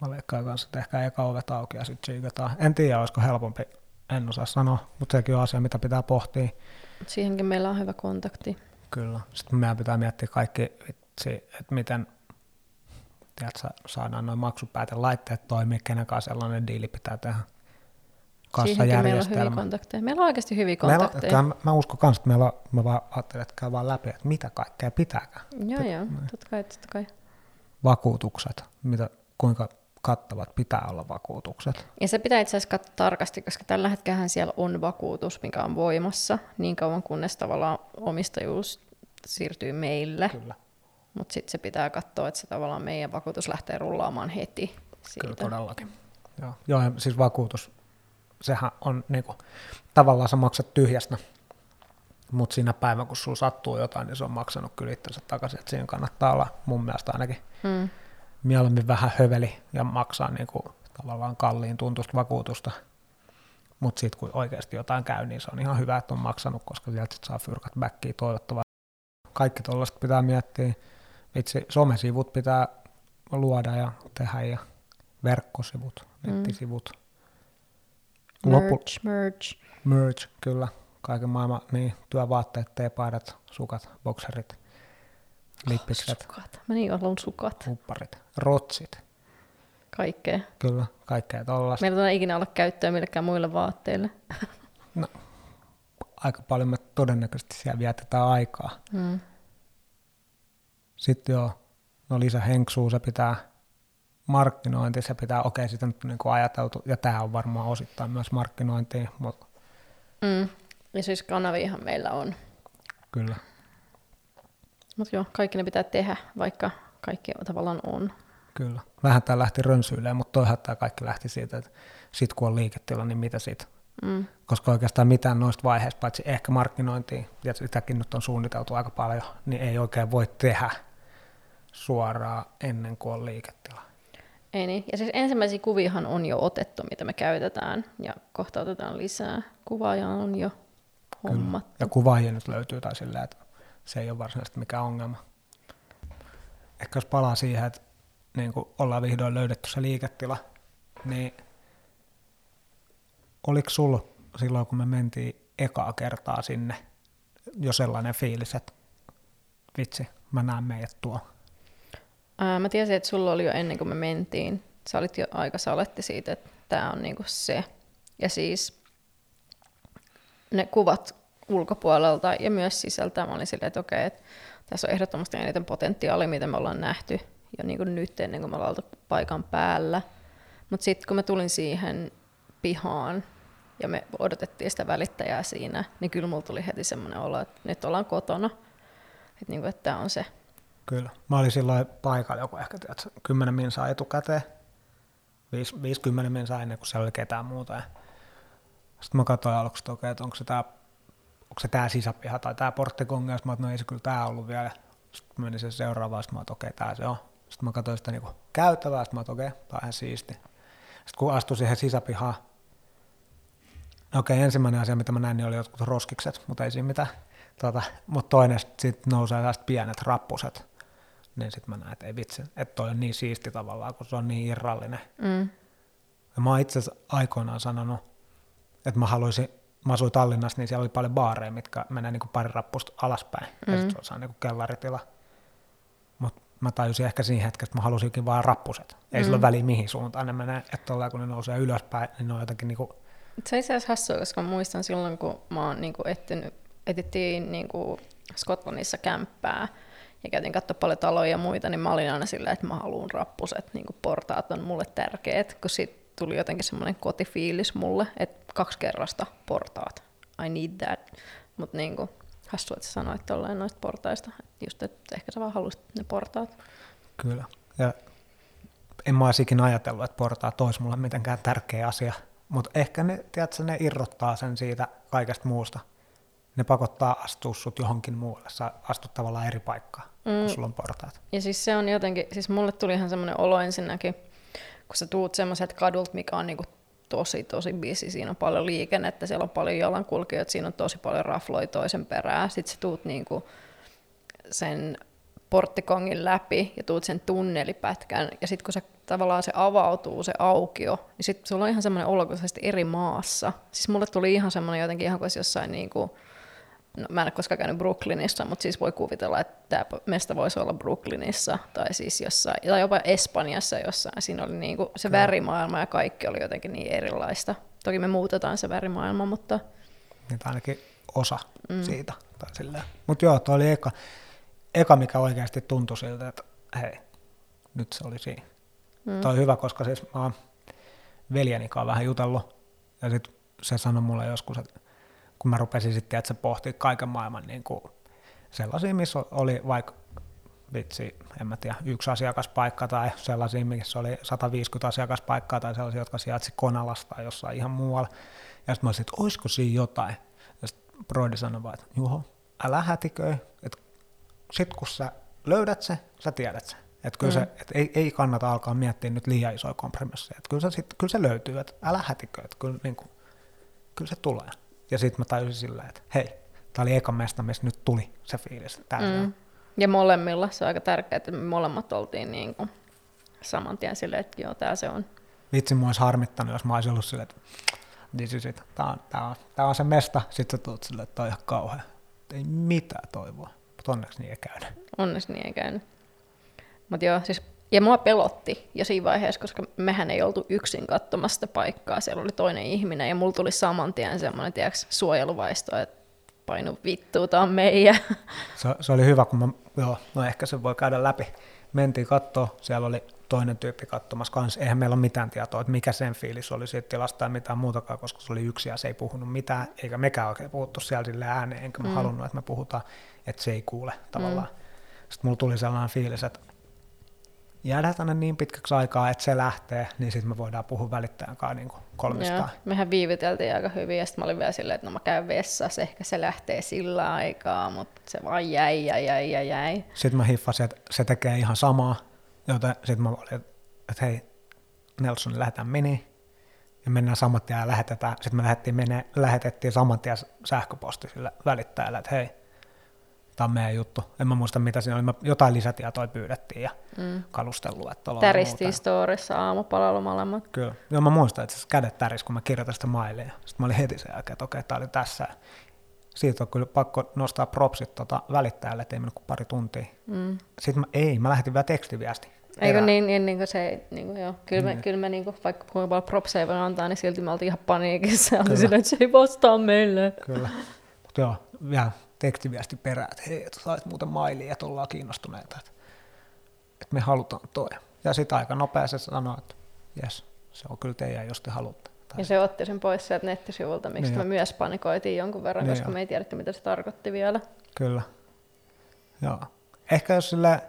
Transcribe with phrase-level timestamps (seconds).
[0.00, 2.22] Mä veikkaan kanssa, että ehkä eka ovet auki ja sitten.
[2.58, 3.62] En tiedä, olisiko helpompi,
[4.12, 6.48] en osaa sanoa, mutta sekin on asia, mitä pitää pohtia.
[7.06, 8.56] Siihenkin meillä on hyvä kontakti.
[8.90, 9.20] Kyllä.
[9.34, 12.06] Sitten meidän pitää miettiä kaikki, vitsi, että miten
[13.36, 17.38] tiedätkö, saadaan noin maksupäätelaitteet toimii, kenen kanssa sellainen diili pitää tehdä.
[18.64, 20.02] Siihenkin meillä on hyviä kontakteja.
[20.02, 21.30] Meillä on oikeasti hyviä on, kontakteja.
[21.30, 24.08] kyllä mä, mä uskon kanssa, että meillä on, mä vaan ajattelin, että käy vaan läpi,
[24.10, 25.46] että mitä kaikkea pitääkään.
[25.66, 27.06] Joo, joo, totta kai, totta kai.
[27.84, 29.68] Vakuutukset, mitä, kuinka
[30.02, 31.86] kattavat pitää olla vakuutukset.
[32.00, 35.74] Ja se pitää itse asiassa katsoa tarkasti, koska tällä hetkellä siellä on vakuutus, mikä on
[35.74, 38.80] voimassa niin kauan, kunnes tavallaan omistajuus
[39.26, 40.28] siirtyy meille.
[40.28, 40.54] Kyllä.
[41.14, 45.44] Mutta sitten se pitää katsoa, että se tavallaan meidän vakuutus lähtee rullaamaan heti Kyllä siitä.
[45.44, 45.92] todellakin.
[46.42, 47.70] Joo, Joo ja siis vakuutus,
[48.42, 49.34] sehän on niinku,
[49.94, 51.16] tavallaan sä maksat tyhjästä,
[52.32, 55.70] mutta siinä päivänä, kun sulla sattuu jotain, niin se on maksanut kyllä itsensä takaisin, että
[55.70, 57.88] siinä kannattaa olla mun mielestä ainakin Mm.
[58.42, 62.70] Mieluummin vähän höveli ja maksaa niinku, tavallaan kalliin tuntusta vakuutusta,
[63.80, 66.90] mutta sitten kun oikeasti jotain käy, niin se on ihan hyvä, että on maksanut, koska
[66.90, 68.72] sieltä sit saa fyrkat backiin toivottavasti.
[69.32, 70.74] Kaikki tuollaiset pitää miettiä.
[71.34, 72.68] Vitsi, somesivut pitää
[73.32, 74.58] luoda ja tehdä ja
[75.24, 76.90] verkkosivut, nettisivut.
[78.46, 79.56] Lopu, Merch, merch.
[79.84, 80.68] merch, kyllä.
[81.00, 84.58] Kaiken maailman, niin, työvaatteet, teepaidat, sukat, bokserit,
[85.66, 86.60] lippikset, Sukat.
[86.68, 87.66] Mä niin haluan sukat.
[87.66, 88.98] hupparit, rotsit.
[89.96, 90.40] Kaikkea.
[90.58, 91.86] Kyllä, kaikkea tollaista.
[91.86, 94.10] Meillä ei ikinä olla käyttöä millekään muille vaatteille.
[96.24, 98.70] Aika paljon me todennäköisesti siellä vietetään aikaa.
[98.92, 99.20] Mm.
[100.96, 101.50] Sitten joo,
[102.08, 103.36] no lisä henksuu, se pitää
[104.26, 108.32] markkinointi, se pitää, okei, sitä nyt niin kuin ajateltu, ja tämä on varmaan osittain myös
[108.32, 109.46] markkinointia, mutta
[110.22, 110.48] Mm.
[110.94, 112.34] Ja siis kanaviahan meillä on.
[113.12, 113.36] kyllä,
[114.96, 118.12] Mutta joo, kaikki ne pitää tehdä, vaikka kaikki tavallaan on.
[118.54, 118.80] kyllä.
[119.02, 121.70] Vähän tämä lähti rönsyilemään, mutta toihan tämä kaikki lähti siitä, että
[122.12, 123.68] sit kun on liiketila, niin mitä sit?
[124.02, 124.24] Mm.
[124.46, 129.22] Koska oikeastaan mitään noista vaiheista, paitsi ehkä markkinointia, ja sitäkin nyt on suunniteltu aika paljon,
[129.46, 130.70] niin ei oikein voi tehdä
[131.72, 133.82] suoraan ennen kuin on liiketila.
[134.52, 134.84] Ei niin.
[134.92, 139.42] Ja siis ensimmäisiä kuviahan on jo otettu, mitä me käytetään, ja kohta otetaan lisää.
[139.64, 140.50] Kuvaaja on jo
[141.22, 141.66] hommat.
[141.80, 143.36] Ja kuvaajia nyt löytyy tai sillä, että
[143.84, 145.24] se ei ole varsinaisesti mikään ongelma.
[146.80, 147.80] Ehkä jos palaa siihen, että
[148.36, 150.36] niin kuin ollaan vihdoin löydetty se liiketila,
[151.04, 151.34] niin
[153.46, 154.04] oliko sulla
[154.38, 156.74] silloin, kun me mentiin ekaa kertaa sinne,
[157.60, 158.72] jo sellainen fiilis, että
[159.78, 161.20] vitsi, mä näen meidät tuo.
[162.38, 164.62] Ää, mä tiesin, että sulla oli jo ennen kuin me mentiin.
[164.88, 167.64] Sä olit jo aika saletti siitä, että tämä on niinku se.
[168.18, 168.82] Ja siis
[170.50, 171.21] ne kuvat
[171.54, 174.22] ulkopuolelta ja myös sisältä, mä olin silleen, että okei, että
[174.66, 177.20] tässä on ehdottomasti eniten potentiaalia, mitä me ollaan nähty
[177.58, 180.02] jo niin kuin nyt ennen kuin me ollaan oltu paikan päällä.
[180.70, 182.10] Mutta sitten kun mä tulin siihen
[182.62, 183.24] pihaan
[183.82, 187.84] ja me odotettiin sitä välittäjää siinä, niin kyllä mulla tuli heti semmoinen olo, että nyt
[187.84, 188.50] ollaan kotona.
[189.42, 190.26] Että että tämä on se.
[190.86, 191.10] Kyllä.
[191.28, 194.42] Mä olin silloin paikalla joku ehkä tiedätkö, 10 minsaa etukäteen.
[195.82, 197.82] 50 minsaa ennen kuin siellä oli ketään muuta.
[199.00, 200.64] Sitten mä katsoin aluksi, että okei, että onko se tää,
[201.52, 204.48] onko se tää sisäpiha tai tää porttikonga, sitten mä no ei se kyllä tää ollut
[204.48, 204.70] vielä.
[205.12, 207.16] Sitten menin sen seuraavaan, sitten mä että okei, tää se on.
[207.48, 210.32] Sitten mä katsoin sitä niinku käytävää, sitten mä okei, tää on ihan siisti.
[210.32, 212.34] Sitten kun astuin siihen sisäpihaan,
[214.14, 217.08] no okei, ensimmäinen asia, mitä mä näin, niin oli jotkut roskikset, mutta ei siinä mitään.
[217.60, 220.66] Tota, mutta toinen sitten nousee tällaiset pienet rappuset,
[221.36, 224.16] niin sitten mä näen, että ei vitsi, että toi on niin siisti tavallaan, kun se
[224.16, 225.00] on niin irrallinen.
[225.18, 225.48] Mm.
[226.36, 228.00] Ja mä oon itse asiassa aikoinaan sanonut,
[228.86, 229.48] että mä haluaisin,
[229.84, 233.46] mä asuin Tallinnassa, niin siellä oli paljon baareja, mitkä menee niin kuin pari rappusta alaspäin,
[233.66, 233.72] mm.
[233.72, 235.00] ja sitten se on niin kuin kellaritila.
[236.18, 238.96] Mutta mä tajusin ehkä siinä hetkessä, että mä halusinkin vaan rappuset.
[239.12, 239.24] Ei mm.
[239.24, 242.34] sillä ole väliä mihin suuntaan ne menee, että tuolla kun ne nousee ylöspäin, niin ne
[242.34, 242.90] on jotenkin niin kuin
[243.46, 246.54] Se on itse asiassa hassua, koska mä muistan silloin, kun mä oon niin etsinyt,
[246.86, 248.00] etittiin niin kuin
[248.36, 249.68] Skotlannissa kämppää
[250.24, 253.10] ja käytiin katsoa paljon taloja ja muita, niin mä olin aina silleen, että mä haluan
[253.10, 258.52] rappuset, niin kuin portaat on mulle tärkeät, kun sit tuli jotenkin semmoinen kotifiilis mulle, että
[258.54, 260.02] kaksi kerrasta portaat,
[260.46, 261.12] I need that.
[261.56, 262.10] Mutta niin kuin,
[262.48, 264.30] hassua, että sä sanoit tolleen noista portaista,
[264.64, 266.58] just, että ehkä sä vaan haluaisit ne portaat.
[267.16, 267.44] Kyllä.
[267.78, 267.94] Ja
[269.06, 272.12] en mä olisi ikinä ajatellut, että portaat olisi mulle mitenkään tärkeä asia,
[272.48, 275.78] mutta ehkä ne, tiedätkö, ne irrottaa sen siitä kaikesta muusta.
[276.56, 278.50] Ne pakottaa astua sut johonkin muualle.
[278.50, 280.40] Sä astut tavallaan eri paikkaan, mm.
[280.40, 281.20] kun sulla on portaat.
[281.32, 284.14] Ja siis se on jotenkin, siis mulle tuli ihan semmoinen olo ensinnäkin,
[284.92, 286.64] kun sä tuut semmoiset kadult, mikä on niinku
[287.08, 288.10] tosi, tosi bisi.
[288.10, 292.50] Siinä on paljon liikennettä, siellä on paljon jalankulkijoita, siinä on tosi paljon rafloja toisen perään.
[292.50, 293.48] Sitten sä tuut niinku
[294.50, 294.98] sen
[295.50, 298.28] porttikongin läpi ja tuut sen tunnelipätkän.
[298.40, 302.08] Ja sitten kun se tavallaan se avautuu, se aukio, niin sitten sulla on ihan semmoinen
[302.08, 303.52] olo kuin eri maassa.
[303.72, 306.16] Siis mulle tuli ihan semmoinen jotenkin ihan kuin jossain niinku,
[306.96, 310.60] no, mä en ole koskaan käynyt Brooklynissa, mutta siis voi kuvitella, että tämä mesta voisi
[310.60, 314.22] olla Brooklynissa tai siis jossain, tai jopa Espanjassa jossain.
[314.22, 315.20] Siinä oli niinku se Kyllä.
[315.20, 317.54] värimaailma ja kaikki oli jotenkin niin erilaista.
[317.84, 319.60] Toki me muutetaan se värimaailma, mutta...
[320.30, 320.78] Niin ainakin
[321.14, 321.82] osa mm.
[321.82, 322.12] siitä.
[323.06, 323.90] Mutta joo, tuo oli eka,
[324.74, 326.42] eka, mikä oikeasti tuntui siltä, että
[326.80, 326.92] hei,
[327.74, 328.42] nyt se oli siinä.
[329.04, 329.20] Mm.
[329.20, 330.32] Tuo on hyvä, koska siis mä oon
[331.32, 332.56] veljeni kanssa vähän jutellut,
[333.02, 334.80] ja sitten se sanoi mulle joskus, että
[335.42, 337.80] kun mä rupesin sitten, että se pohtii kaiken maailman niin kuin
[338.50, 339.94] sellaisia, missä oli vaikka
[340.72, 346.18] vitsi, en mä tiedä, yksi asiakaspaikka tai sellaisia, missä oli 150 asiakaspaikkaa tai sellaisia, jotka
[346.18, 348.08] sijaitsi Konalasta tai jossain ihan muualla.
[348.66, 350.16] Ja sitten mä olisin, että olisiko siinä jotain.
[350.62, 352.24] Ja sitten Brody sanoi vaan, että juho,
[352.64, 353.78] älä hätiköi, että
[354.52, 355.12] sit kun sä
[355.46, 356.76] löydät se, sä tiedät se.
[357.04, 357.40] Että kyllä mm.
[357.40, 360.38] se, et ei, ei, kannata alkaa miettiä nyt liian isoja kompromisseja.
[360.38, 363.10] Että kyllä, se, sit, kyllä se löytyy, että älä hätiköi, että kyllä, niin kuin,
[363.94, 364.61] kyllä se tulee.
[364.92, 366.28] Ja sitten mä tajusin silleen, että hei,
[366.72, 368.80] tämä oli eka mesta, missä nyt tuli se fiilis.
[369.00, 369.32] Mm.
[369.76, 372.70] Ja molemmilla se on aika tärkeää, että me molemmat oltiin niin kuin
[373.42, 375.04] saman tien silleen, että joo, tämä se on.
[375.52, 377.40] Vitsi, mua olisi harmittanut, jos mä olisin ollut silleen, että
[378.16, 378.62] this is it.
[378.74, 380.22] Tämä on, tämä on, tämä on se mesta.
[380.30, 381.80] Sitten sä tulet silleen, että tämä on ihan kauhea.
[382.34, 383.50] Ei mitään toivoa.
[383.76, 384.90] Mutta onneksi niin ei käynyt.
[384.98, 385.82] Onneksi niin ei käynyt.
[386.88, 391.46] Mutta joo, siis ja mua pelotti jo siinä vaiheessa, koska mehän ei oltu yksin katsomassa
[391.46, 396.02] paikkaa, siellä oli toinen ihminen, ja mulla tuli saman tien semmoinen, tiedätkö, suojeluvaisto, että
[396.46, 397.98] painu vittu, tämä on meidän.
[398.56, 401.26] Se, se, oli hyvä, kun mä, joo, no ehkä se voi käydä läpi.
[401.72, 404.60] Mentiin katsoa, siellä oli toinen tyyppi katsomassa kanssa.
[404.60, 407.98] Eihän meillä ole mitään tietoa, että mikä sen fiilis oli siitä tilasta tai mitään muutakaan,
[407.98, 411.24] koska se oli yksi ja se ei puhunut mitään, eikä mekään oikein puhuttu siellä sille
[411.24, 411.94] ääneen, enkä mä mm.
[411.94, 412.82] halunnut, että me puhutaan,
[413.26, 414.48] että se ei kuule tavallaan.
[414.52, 414.62] Mm.
[415.08, 416.40] Sitten mulla tuli sellainen fiilis, että
[417.64, 421.54] jäädään tänne niin pitkäksi aikaa, että se lähtee, niin sitten me voidaan puhua välittäjän kanssa
[421.54, 422.38] niin kolmistaan.
[422.38, 425.28] Joo, mehän viivyteltiin aika hyvin, ja sitten mä olin vielä silleen, että no mä käyn
[425.28, 429.84] vessassa, ehkä se lähtee sillä aikaa, mutta se vaan jäi ja jäi ja jäi.
[429.94, 431.96] Sitten mä hiffasin, että se tekee ihan samaa,
[432.48, 433.44] joten sitten mä olin,
[433.88, 434.22] että hei,
[435.00, 436.12] Nelson, lähdetään meni,
[436.84, 438.16] ja mennään saman tien ja lähetetään.
[438.16, 442.30] Sitten me lähdettiin, mene, lähetettiin saman tien sähköposti sille välittäjälle, että hei,
[443.36, 444.04] tämä on meidän juttu.
[444.20, 447.22] En mä muista mitä siinä oli, me jotain lisätietoja pyydettiin ja mm.
[447.30, 447.92] kalustelua.
[448.20, 450.48] Täristiin storissa aamupalalla molemmat.
[450.52, 450.74] Kyllä.
[450.90, 453.24] Joo, mä muistan, että kädet täris, kun mä kirjoitin sitä mailia.
[453.24, 455.28] Sitten mä olin heti sen jälkeen, että okei, tämä oli tässä.
[456.14, 459.84] Siitä on kyllä pakko nostaa propsit tota välittäjälle, että ei mennyt kuin pari tuntia.
[460.06, 460.38] Mm.
[460.60, 462.28] Sitten mä, ei, mä lähetin vielä tekstiviesti.
[462.60, 464.34] Eikö niin, niin, niin kuin se, niin kuin joo.
[464.46, 464.82] Kyllä, me, mm.
[464.82, 467.58] kyllä me niin kuin, vaikka kuinka paljon propseja voi antaa, niin silti me oltiin ihan
[467.66, 468.36] paniikissa.
[468.48, 470.12] Oli sillä, että se ei vastaa meille.
[470.26, 470.48] Kyllä.
[471.18, 471.36] Joo,
[471.70, 475.70] vielä tekstiviesti perään, että hei, että sait muuten mailia, että ollaan kiinnostuneita, että,
[476.72, 477.68] että me halutaan toi.
[478.04, 479.54] Ja sitten aika nopeasti sanoi, että
[480.02, 481.90] jes, se on kyllä teidän, jos te haluatte.
[482.08, 485.64] Tai ja se otti sen pois sieltä nettisivulta, miksi niin me myös panikoitiin jonkun verran,
[485.64, 485.92] niin koska jo.
[485.92, 487.40] me ei tiedetty, mitä se tarkoitti vielä.
[487.74, 488.02] Kyllä.
[489.22, 489.38] Joo.
[489.90, 490.62] Ehkä jos sille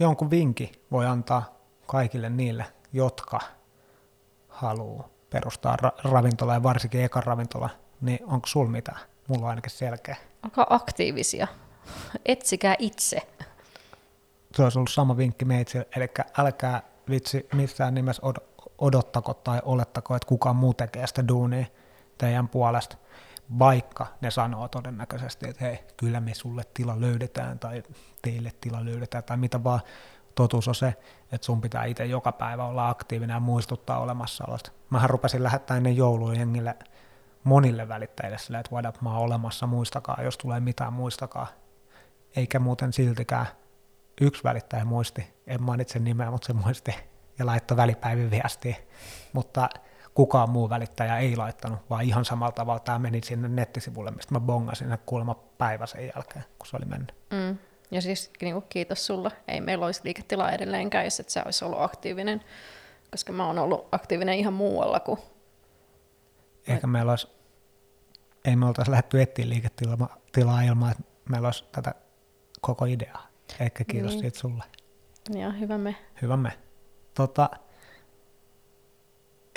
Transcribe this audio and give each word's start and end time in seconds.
jonkun 0.00 0.30
vinki 0.30 0.72
voi 0.90 1.06
antaa 1.06 1.58
kaikille 1.86 2.30
niille, 2.30 2.64
jotka 2.92 3.40
haluaa 4.48 5.08
perustaa 5.30 5.76
ra- 5.76 6.10
ravintola 6.10 6.54
ja 6.54 6.62
varsinkin 6.62 7.04
ekan 7.04 7.22
ravintola, 7.22 7.70
niin 8.00 8.18
onko 8.22 8.46
sulla 8.46 8.70
mitään? 8.70 9.00
Mulla 9.28 9.42
on 9.42 9.50
ainakin 9.50 9.70
selkeä. 9.70 10.16
Olkaa 10.44 10.66
aktiivisia. 10.70 11.46
Etsikää 12.26 12.76
itse. 12.78 13.20
Se 14.54 14.62
olisi 14.62 14.78
ollut 14.78 14.90
sama 14.90 15.16
vinkki 15.16 15.44
meitsille, 15.44 15.86
eli 15.96 16.08
älkää 16.38 16.82
vitsi 17.10 17.48
missään 17.54 17.94
nimessä 17.94 18.22
odottako 18.78 19.34
tai 19.34 19.60
olettako, 19.64 20.16
että 20.16 20.28
kukaan 20.28 20.56
muu 20.56 20.74
tekee 20.74 21.06
sitä 21.06 21.28
duunia 21.28 21.66
teidän 22.18 22.48
puolesta, 22.48 22.96
vaikka 23.58 24.06
ne 24.20 24.30
sanoo 24.30 24.68
todennäköisesti, 24.68 25.48
että 25.48 25.64
hei, 25.64 25.78
kyllä 25.96 26.20
me 26.20 26.34
sulle 26.34 26.62
tila 26.74 27.00
löydetään 27.00 27.58
tai 27.58 27.82
teille 28.22 28.52
tila 28.60 28.84
löydetään 28.84 29.24
tai 29.24 29.36
mitä 29.36 29.64
vaan. 29.64 29.80
Totuus 30.34 30.68
on 30.68 30.74
se, 30.74 30.88
että 31.32 31.44
sun 31.44 31.60
pitää 31.60 31.84
itse 31.84 32.04
joka 32.04 32.32
päivä 32.32 32.64
olla 32.64 32.88
aktiivinen 32.88 33.34
ja 33.34 33.40
muistuttaa 33.40 33.98
olemassaolosta. 33.98 34.70
Mähän 34.90 35.10
rupesin 35.10 35.42
lähettää 35.42 35.76
ennen 35.76 35.96
joulua 35.96 36.34
jengille 36.34 36.76
monille 37.48 37.88
välittäjille 37.88 38.38
sillä, 38.38 38.58
että 38.58 38.70
voidaan 38.70 38.94
mä 39.00 39.18
olemassa, 39.18 39.66
muistakaa, 39.66 40.22
jos 40.22 40.38
tulee 40.38 40.60
mitään, 40.60 40.92
muistakaa. 40.92 41.46
Eikä 42.36 42.58
muuten 42.58 42.92
siltikään 42.92 43.46
yksi 44.20 44.44
välittäjä 44.44 44.84
muisti, 44.84 45.34
en 45.46 45.62
mainitse 45.62 45.98
nimeä, 45.98 46.30
mutta 46.30 46.46
se 46.46 46.52
muisti 46.52 46.94
ja 47.38 47.46
laittoi 47.46 47.76
välipäivin 47.76 48.30
viestiä. 48.30 48.76
Mutta 49.32 49.68
kukaan 50.14 50.50
muu 50.50 50.70
välittäjä 50.70 51.18
ei 51.18 51.36
laittanut, 51.36 51.78
vaan 51.90 52.04
ihan 52.04 52.24
samalla 52.24 52.52
tavalla 52.52 52.80
tämä 52.80 52.98
meni 52.98 53.20
sinne 53.24 53.48
nettisivulle, 53.48 54.10
mistä 54.10 54.34
mä 54.34 54.40
bongasin 54.40 54.98
kuulemma 55.06 55.34
päivä 55.34 55.86
sen 55.86 56.12
jälkeen, 56.14 56.44
kun 56.58 56.66
se 56.66 56.76
oli 56.76 56.84
mennyt. 56.84 57.14
Mm. 57.30 57.58
Ja 57.90 58.02
siis 58.02 58.30
niin 58.40 58.54
kuin, 58.54 58.64
kiitos 58.68 59.06
sulle. 59.06 59.30
Ei 59.48 59.60
meillä 59.60 59.86
olisi 59.86 60.00
liiketilaa 60.04 60.50
edelleenkään, 60.50 61.04
jos 61.04 61.20
et 61.20 61.28
sä 61.28 61.42
olisi 61.44 61.64
ollut 61.64 61.80
aktiivinen, 61.82 62.44
koska 63.10 63.32
mä 63.32 63.46
oon 63.46 63.58
ollut 63.58 63.88
aktiivinen 63.92 64.34
ihan 64.34 64.52
muualla 64.52 65.00
kuin... 65.00 65.20
Ehkä 66.66 66.86
meillä 66.86 67.12
olisi, 67.12 67.37
ei 68.48 68.56
me 68.56 68.66
oltaisi 68.66 68.90
lähdetty 68.90 69.22
etsiä 69.22 69.48
liiketilaa 69.48 70.62
ilman, 70.62 70.90
että 70.90 71.02
meillä 71.30 71.48
olisi 71.48 71.64
tätä 71.72 71.94
koko 72.60 72.84
ideaa. 72.84 73.26
Ehkä 73.60 73.84
kiitos 73.84 74.12
niin. 74.12 74.20
siitä 74.20 74.38
sulle. 74.38 74.64
Ja 75.34 75.50
hyvä 75.50 75.78
me. 75.78 75.96
Hyvä 76.22 76.36
me. 76.36 76.58
Tota, 77.14 77.50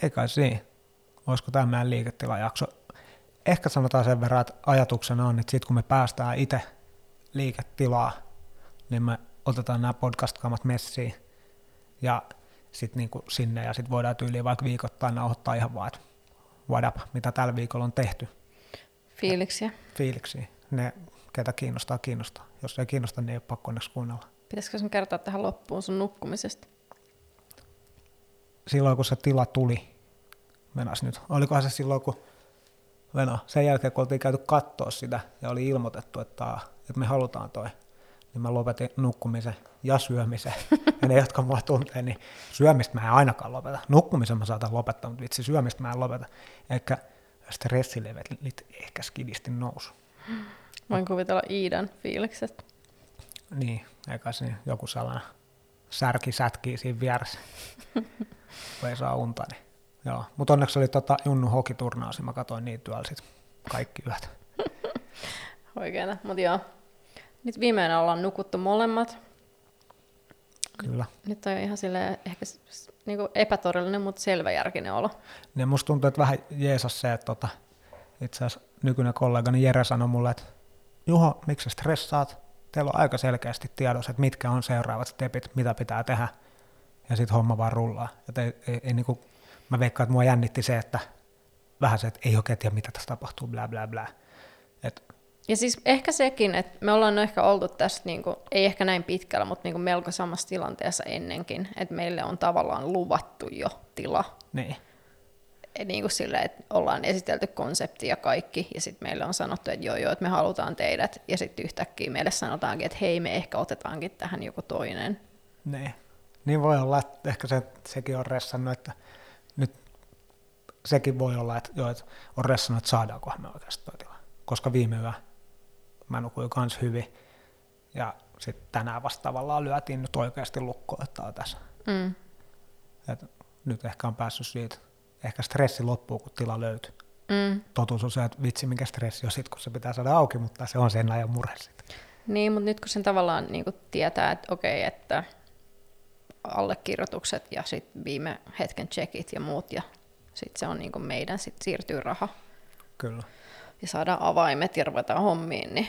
eikä 0.03 0.27
siinä. 0.27 0.59
Olisiko 1.27 1.51
tämä 1.51 1.65
meidän 1.65 1.89
liiketilajakso? 1.89 2.65
Ehkä 3.45 3.69
sanotaan 3.69 4.03
sen 4.03 4.21
verran, 4.21 4.41
että 4.41 4.53
ajatuksena 4.65 5.27
on, 5.27 5.39
että 5.39 5.51
sitten 5.51 5.67
kun 5.67 5.75
me 5.75 5.83
päästään 5.83 6.37
itse 6.37 6.61
liiketilaa, 7.33 8.11
niin 8.89 9.03
me 9.03 9.19
otetaan 9.45 9.81
nämä 9.81 9.93
podcast-kaamat 9.93 10.63
messiin 10.63 11.13
ja 12.01 12.23
sitten 12.71 12.97
niinku 12.97 13.23
sinne 13.29 13.65
ja 13.65 13.73
sitten 13.73 13.91
voidaan 13.91 14.15
tyyliin 14.15 14.43
vaikka 14.43 14.65
viikoittain 14.65 15.15
nauhoittaa 15.15 15.55
ihan 15.55 15.73
vaan, 15.73 15.87
että 15.87 15.99
what 16.69 16.85
up, 16.87 17.13
mitä 17.13 17.31
tällä 17.31 17.55
viikolla 17.55 17.85
on 17.85 17.93
tehty. 17.93 18.27
Fiiliksiä. 19.21 19.71
Fiiliksiä. 19.95 20.47
Ne, 20.71 20.93
ketä 21.33 21.53
kiinnostaa, 21.53 21.97
kiinnostaa. 21.97 22.47
Jos 22.61 22.79
ei 22.79 22.85
kiinnosta, 22.85 23.21
niin 23.21 23.29
ei 23.29 23.35
ole 23.35 23.43
pakko 23.47 23.69
onneksi 23.71 23.91
kuunnella. 23.91 24.27
Pitäisikö 24.49 24.79
sun 24.79 24.89
kertoa 24.89 25.19
tähän 25.19 25.43
loppuun 25.43 25.81
sun 25.81 25.99
nukkumisesta? 25.99 26.67
Silloin 28.67 28.95
kun 28.95 29.05
se 29.05 29.15
tila 29.15 29.45
tuli, 29.45 29.95
menas 30.73 31.03
nyt, 31.03 31.21
olikohan 31.29 31.63
se 31.63 31.69
silloin 31.69 32.01
kun 32.01 32.15
Veno, 33.15 33.39
sen 33.47 33.65
jälkeen 33.65 33.93
kun 33.93 34.01
oltiin 34.01 34.19
käyty 34.19 34.37
katsoa 34.37 34.91
sitä 34.91 35.19
ja 35.41 35.49
oli 35.49 35.67
ilmoitettu, 35.67 36.19
että, 36.19 36.57
että 36.79 36.99
me 36.99 37.05
halutaan 37.05 37.51
toi, 37.51 37.67
niin 38.33 38.41
mä 38.41 38.53
lopetin 38.53 38.89
nukkumisen 38.97 39.55
ja 39.83 39.97
syömisen. 39.99 40.53
Ja 41.01 41.07
ne, 41.07 41.17
jotka 41.17 41.41
mua 41.41 41.61
tuntee, 41.61 42.01
niin 42.01 42.17
syömistä 42.51 42.95
mä 42.95 43.07
en 43.07 43.13
ainakaan 43.13 43.53
lopeta. 43.53 43.79
Nukkumisen 43.89 44.37
mä 44.37 44.45
saatan 44.45 44.73
lopettaa, 44.73 45.11
mutta 45.11 45.21
vitsi 45.21 45.43
syömistä 45.43 45.81
mä 45.81 45.91
en 45.91 45.99
lopeta. 45.99 46.25
Ehkä 46.69 46.97
stressilevelit 47.51 48.65
ehkä 48.83 49.01
skidisti 49.01 49.51
nousu. 49.51 49.93
Voin 50.89 51.05
kuvitella 51.05 51.41
Iidan 51.49 51.89
fiilikset. 52.03 52.65
Niin, 53.55 53.85
eikä 54.11 54.31
se 54.31 54.45
joku 54.65 54.87
sellainen 54.87 55.23
särki 55.89 56.31
sätkii 56.31 56.77
siinä 56.77 56.99
vieressä, 56.99 57.39
kun 58.79 58.89
ei 58.89 58.95
saa 58.95 59.15
unta. 59.15 59.43
Niin. 59.51 59.61
Joo, 60.05 60.25
mutta 60.37 60.53
onneksi 60.53 60.79
oli 60.79 60.87
tota 60.87 61.17
Junnu 61.25 61.47
hokiturnaus, 61.47 62.17
ja 62.17 62.23
mä 62.23 62.33
katsoin 62.33 62.65
niitä 62.65 62.83
työllä 62.83 63.03
sit 63.07 63.23
kaikki 63.71 64.03
yöt. 64.07 64.29
Oikein, 65.81 66.19
mutta 66.23 66.41
joo. 66.41 66.59
Nyt 67.43 67.59
viimeinen 67.59 67.97
ollaan 67.97 68.21
nukuttu 68.21 68.57
molemmat. 68.57 69.17
Kyllä. 70.85 71.05
Nyt 71.27 71.45
on 71.45 71.51
ihan 71.51 71.77
sille 71.77 72.19
ehkä 72.25 72.45
niinku 73.05 73.29
epätorillinen, 73.35 74.01
mutta 74.01 74.21
selväjärkinen 74.21 74.93
olo. 74.93 75.09
Ja 75.55 75.65
musta 75.65 75.87
tuntuu, 75.87 76.07
että 76.07 76.21
vähän 76.21 76.37
jeesas 76.51 77.01
se, 77.01 77.13
että 77.13 77.25
tota, 77.25 77.47
itse 78.21 78.45
asiassa 78.45 78.59
nykyinen 78.83 79.13
kollegani 79.13 79.63
Jere 79.63 79.83
sanoi 79.83 80.07
mulle, 80.07 80.31
että 80.31 80.43
Juho, 81.07 81.41
miksi 81.47 81.63
sä 81.63 81.69
stressaat? 81.69 82.37
Teillä 82.71 82.91
on 82.93 82.99
aika 82.99 83.17
selkeästi 83.17 83.71
tiedossa, 83.75 84.11
että 84.11 84.21
mitkä 84.21 84.51
on 84.51 84.63
seuraavat 84.63 85.07
stepit, 85.07 85.55
mitä 85.55 85.73
pitää 85.73 86.03
tehdä, 86.03 86.27
ja 87.09 87.15
sitten 87.15 87.35
homma 87.35 87.57
vaan 87.57 87.71
rullaa. 87.71 88.07
Että 88.29 88.41
ei, 88.41 88.53
ei, 88.67 88.81
ei 88.83 88.93
niinku, 88.93 89.21
mä 89.69 89.79
veikkaan, 89.79 90.05
että 90.05 90.13
mua 90.13 90.23
jännitti 90.23 90.61
se, 90.61 90.77
että 90.77 90.99
vähän 91.81 91.99
se, 91.99 92.07
että 92.07 92.19
ei 92.25 92.35
oikein 92.35 92.59
tiedä, 92.59 92.73
mitä 92.73 92.91
tässä 92.91 93.07
tapahtuu, 93.07 93.47
bla 93.47 93.67
bla 93.67 93.87
bla. 93.87 94.07
Ja 95.51 95.57
siis 95.57 95.81
ehkä 95.85 96.11
sekin, 96.11 96.55
että 96.55 96.77
me 96.81 96.91
ollaan 96.91 97.17
ehkä 97.17 97.43
oltu 97.43 97.67
tässä, 97.67 98.01
niin 98.05 98.23
kuin, 98.23 98.35
ei 98.51 98.65
ehkä 98.65 98.85
näin 98.85 99.03
pitkällä, 99.03 99.45
mutta 99.45 99.61
niin 99.63 99.73
kuin 99.73 99.81
melko 99.81 100.11
samassa 100.11 100.47
tilanteessa 100.47 101.03
ennenkin, 101.03 101.67
että 101.77 101.93
meille 101.93 102.23
on 102.23 102.37
tavallaan 102.37 102.93
luvattu 102.93 103.47
jo 103.51 103.67
tila. 103.95 104.37
Niin. 104.53 104.75
Et 105.75 105.87
niin 105.87 106.03
kuin 106.03 106.11
sille, 106.11 106.37
että 106.37 106.63
ollaan 106.69 107.05
esitelty 107.05 107.47
konsepti 107.47 108.07
ja 108.07 108.15
kaikki, 108.15 108.67
ja 108.75 108.81
sitten 108.81 109.07
meille 109.07 109.25
on 109.25 109.33
sanottu, 109.33 109.71
että 109.71 109.85
joo 109.85 109.95
joo, 109.95 110.11
että 110.11 110.23
me 110.23 110.29
halutaan 110.29 110.75
teidät, 110.75 111.21
ja 111.27 111.37
sitten 111.37 111.65
yhtäkkiä 111.65 112.11
meille 112.11 112.31
sanotaankin, 112.31 112.85
että 112.85 112.97
hei, 113.01 113.19
me 113.19 113.35
ehkä 113.35 113.57
otetaankin 113.57 114.11
tähän 114.11 114.43
joku 114.43 114.61
toinen. 114.61 115.21
Niin. 115.65 115.93
Niin 116.45 116.61
voi 116.61 116.79
olla, 116.79 116.99
että 116.99 117.29
ehkä 117.29 117.47
se, 117.47 117.61
sekin 117.87 118.17
on 118.17 118.25
ressannut, 118.25 118.73
että 118.73 118.91
nyt 119.55 119.75
sekin 120.85 121.19
voi 121.19 121.35
olla, 121.35 121.57
että, 121.57 121.71
joo, 121.75 121.89
että 121.89 122.03
on 122.37 122.45
ressannut, 122.45 122.81
että 122.81 122.89
saadaankohan 122.89 123.41
me 123.41 123.47
oikeasti 123.47 123.85
toi 123.85 123.97
tila. 123.97 124.15
Koska 124.45 124.73
viime 124.73 124.95
yö 124.95 125.11
mä 126.11 126.21
nukuin 126.21 126.49
kans 126.49 126.81
hyvin. 126.81 127.13
Ja 127.93 128.13
sitten 128.39 128.67
tänään 128.71 129.03
vasta 129.03 129.23
tavallaan 129.23 129.63
lyötiin 129.63 130.01
nyt 130.01 130.15
oikeasti 130.15 130.61
lukkoon, 130.61 131.03
että 131.03 131.21
on 131.21 131.33
tässä. 131.33 131.57
Mm. 131.87 132.15
Et 133.07 133.25
nyt 133.65 133.85
ehkä 133.85 134.07
on 134.07 134.15
päässyt 134.15 134.47
siitä, 134.47 134.77
ehkä 135.23 135.41
stressi 135.41 135.83
loppuu, 135.83 136.19
kun 136.19 136.31
tila 136.31 136.59
löytyy. 136.59 136.93
Mm. 137.29 137.61
Totuus 137.73 138.03
on 138.03 138.11
se, 138.11 138.23
että 138.23 138.41
vitsi 138.41 138.67
mikä 138.67 138.85
stressi 138.85 139.25
on 139.25 139.31
sit, 139.31 139.49
kun 139.49 139.59
se 139.59 139.69
pitää 139.69 139.93
saada 139.93 140.17
auki, 140.17 140.37
mutta 140.37 140.65
se 140.65 140.79
on 140.79 140.91
sen 140.91 141.11
ajan 141.11 141.29
murhe 141.29 141.57
sitten. 141.57 141.95
Niin, 142.27 142.51
mutta 142.51 142.65
nyt 142.65 142.79
kun 142.79 142.89
sen 142.89 143.03
tavallaan 143.03 143.47
niin 143.49 143.63
kuin 143.63 143.75
tietää, 143.91 144.31
että 144.31 144.53
okei, 144.53 144.83
että 144.83 145.23
allekirjoitukset 146.43 147.47
ja 147.51 147.63
sitten 147.63 148.05
viime 148.05 148.41
hetken 148.59 148.87
checkit 148.87 149.33
ja 149.33 149.39
muut, 149.39 149.73
ja 149.73 149.81
sitten 150.33 150.59
se 150.59 150.67
on 150.67 150.79
niin 150.79 150.91
kuin 150.91 151.05
meidän, 151.05 151.39
sitten 151.39 151.63
siirtyy 151.63 151.99
raha. 151.99 152.27
Kyllä. 152.97 153.23
Ja 153.81 153.87
saadaan 153.87 154.21
avaimet 154.21 154.77
ja 154.77 154.83
ruvetaan 154.83 155.21
hommiin, 155.21 155.73
niin 155.75 155.87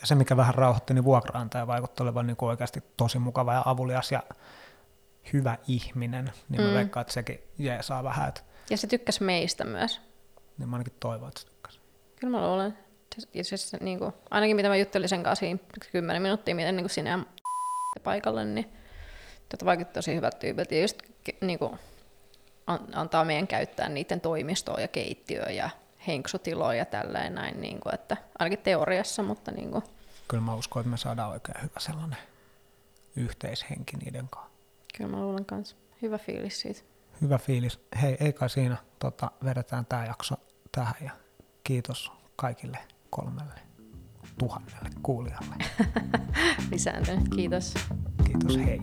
Ja 0.00 0.06
se, 0.06 0.14
mikä 0.14 0.36
vähän 0.36 0.54
rauhoitti, 0.54 0.94
niin 0.94 1.04
vuokraantaja 1.04 1.66
vaikutti 1.66 2.02
olevan 2.02 2.26
niin 2.26 2.36
oikeasti 2.40 2.82
tosi 2.96 3.18
mukava 3.18 3.54
ja 3.54 3.62
avulias 3.64 4.12
ja 4.12 4.22
hyvä 5.32 5.58
ihminen. 5.68 6.32
Niin 6.48 6.62
mä 6.62 6.68
Mm. 6.68 6.74
veikkaan, 6.74 7.00
että 7.02 7.12
sekin 7.12 7.40
jeesaa 7.58 8.04
vähän, 8.04 8.28
että 8.28 8.40
Ja 8.70 8.76
se 8.76 8.86
tykkäsi 8.86 9.22
meistä 9.22 9.64
myös. 9.64 10.00
niin 10.58 10.68
mä 10.68 10.76
ainakin 10.76 10.94
toivon, 11.00 11.28
että 11.28 11.40
se 11.40 11.46
tykkäsi. 11.46 11.80
Kyllä 12.20 12.38
mä 12.38 12.46
luulen. 12.48 12.78
Ja 13.34 13.44
siis, 13.44 13.72
niin 13.80 13.98
kuin, 13.98 14.12
ainakin 14.30 14.56
mitä 14.56 14.68
mä 14.68 14.76
juttelin 14.76 15.08
sen 15.08 15.22
kanssa 15.22 15.40
siinä 15.40 15.58
10 15.92 16.22
minuuttia, 16.22 16.54
miten 16.54 16.76
niin 16.76 16.84
kuin 16.84 16.90
sinä 16.90 17.24
paikalle, 18.04 18.44
niin 18.44 18.72
tota 19.48 19.64
vaikutti 19.64 19.92
tosi 19.94 20.14
hyvältä 20.14 20.38
tyypiltä. 20.38 20.74
Ja 20.74 20.80
just 20.80 21.02
niin 21.40 21.58
kuin, 21.58 21.78
an- 22.66 22.88
antaa 22.94 23.24
meidän 23.24 23.46
käyttää 23.46 23.88
niiden 23.88 24.20
toimistoa 24.20 24.80
ja 24.80 24.88
keittiöä 24.88 25.50
ja 25.50 25.70
henksutiloja 26.06 26.78
ja 26.78 26.84
tälleen 26.84 27.34
näin, 27.34 27.60
niin 27.60 27.80
kuin, 27.80 27.94
että 27.94 28.16
ainakin 28.38 28.58
teoriassa, 28.64 29.22
mutta 29.22 29.50
niin 29.50 29.70
kuin, 29.70 29.82
Kyllä 30.28 30.42
mä 30.42 30.54
uskon, 30.54 30.80
että 30.80 30.90
me 30.90 30.96
saadaan 30.96 31.30
oikein 31.30 31.62
hyvä 31.62 31.80
sellainen 31.80 32.18
yhteishenki 33.16 33.96
niiden 33.96 34.28
kanssa. 34.28 34.50
kyllä 34.98 35.10
mä 35.10 35.20
luulen 35.22 35.44
kanssa. 35.44 35.76
Hyvä 36.02 36.18
fiilis 36.18 36.60
siitä. 36.60 36.80
Hyvä 37.20 37.38
fiilis. 37.38 37.80
Hei, 38.02 38.16
ei 38.20 38.32
kai 38.32 38.50
siinä. 38.50 38.76
Tota, 38.98 39.30
vedetään 39.44 39.86
tämä 39.86 40.06
jakso 40.06 40.34
tähän 40.72 40.94
ja 41.00 41.10
kiitos 41.64 42.12
kaikille 42.36 42.78
kolmelle 43.10 43.60
tuhannelle 44.38 44.90
kuulijalle. 45.02 45.54
Lisääntynyt. 46.72 47.28
Kiitos. 47.36 47.74
Kiitos, 48.26 48.56
hei. 48.58 48.80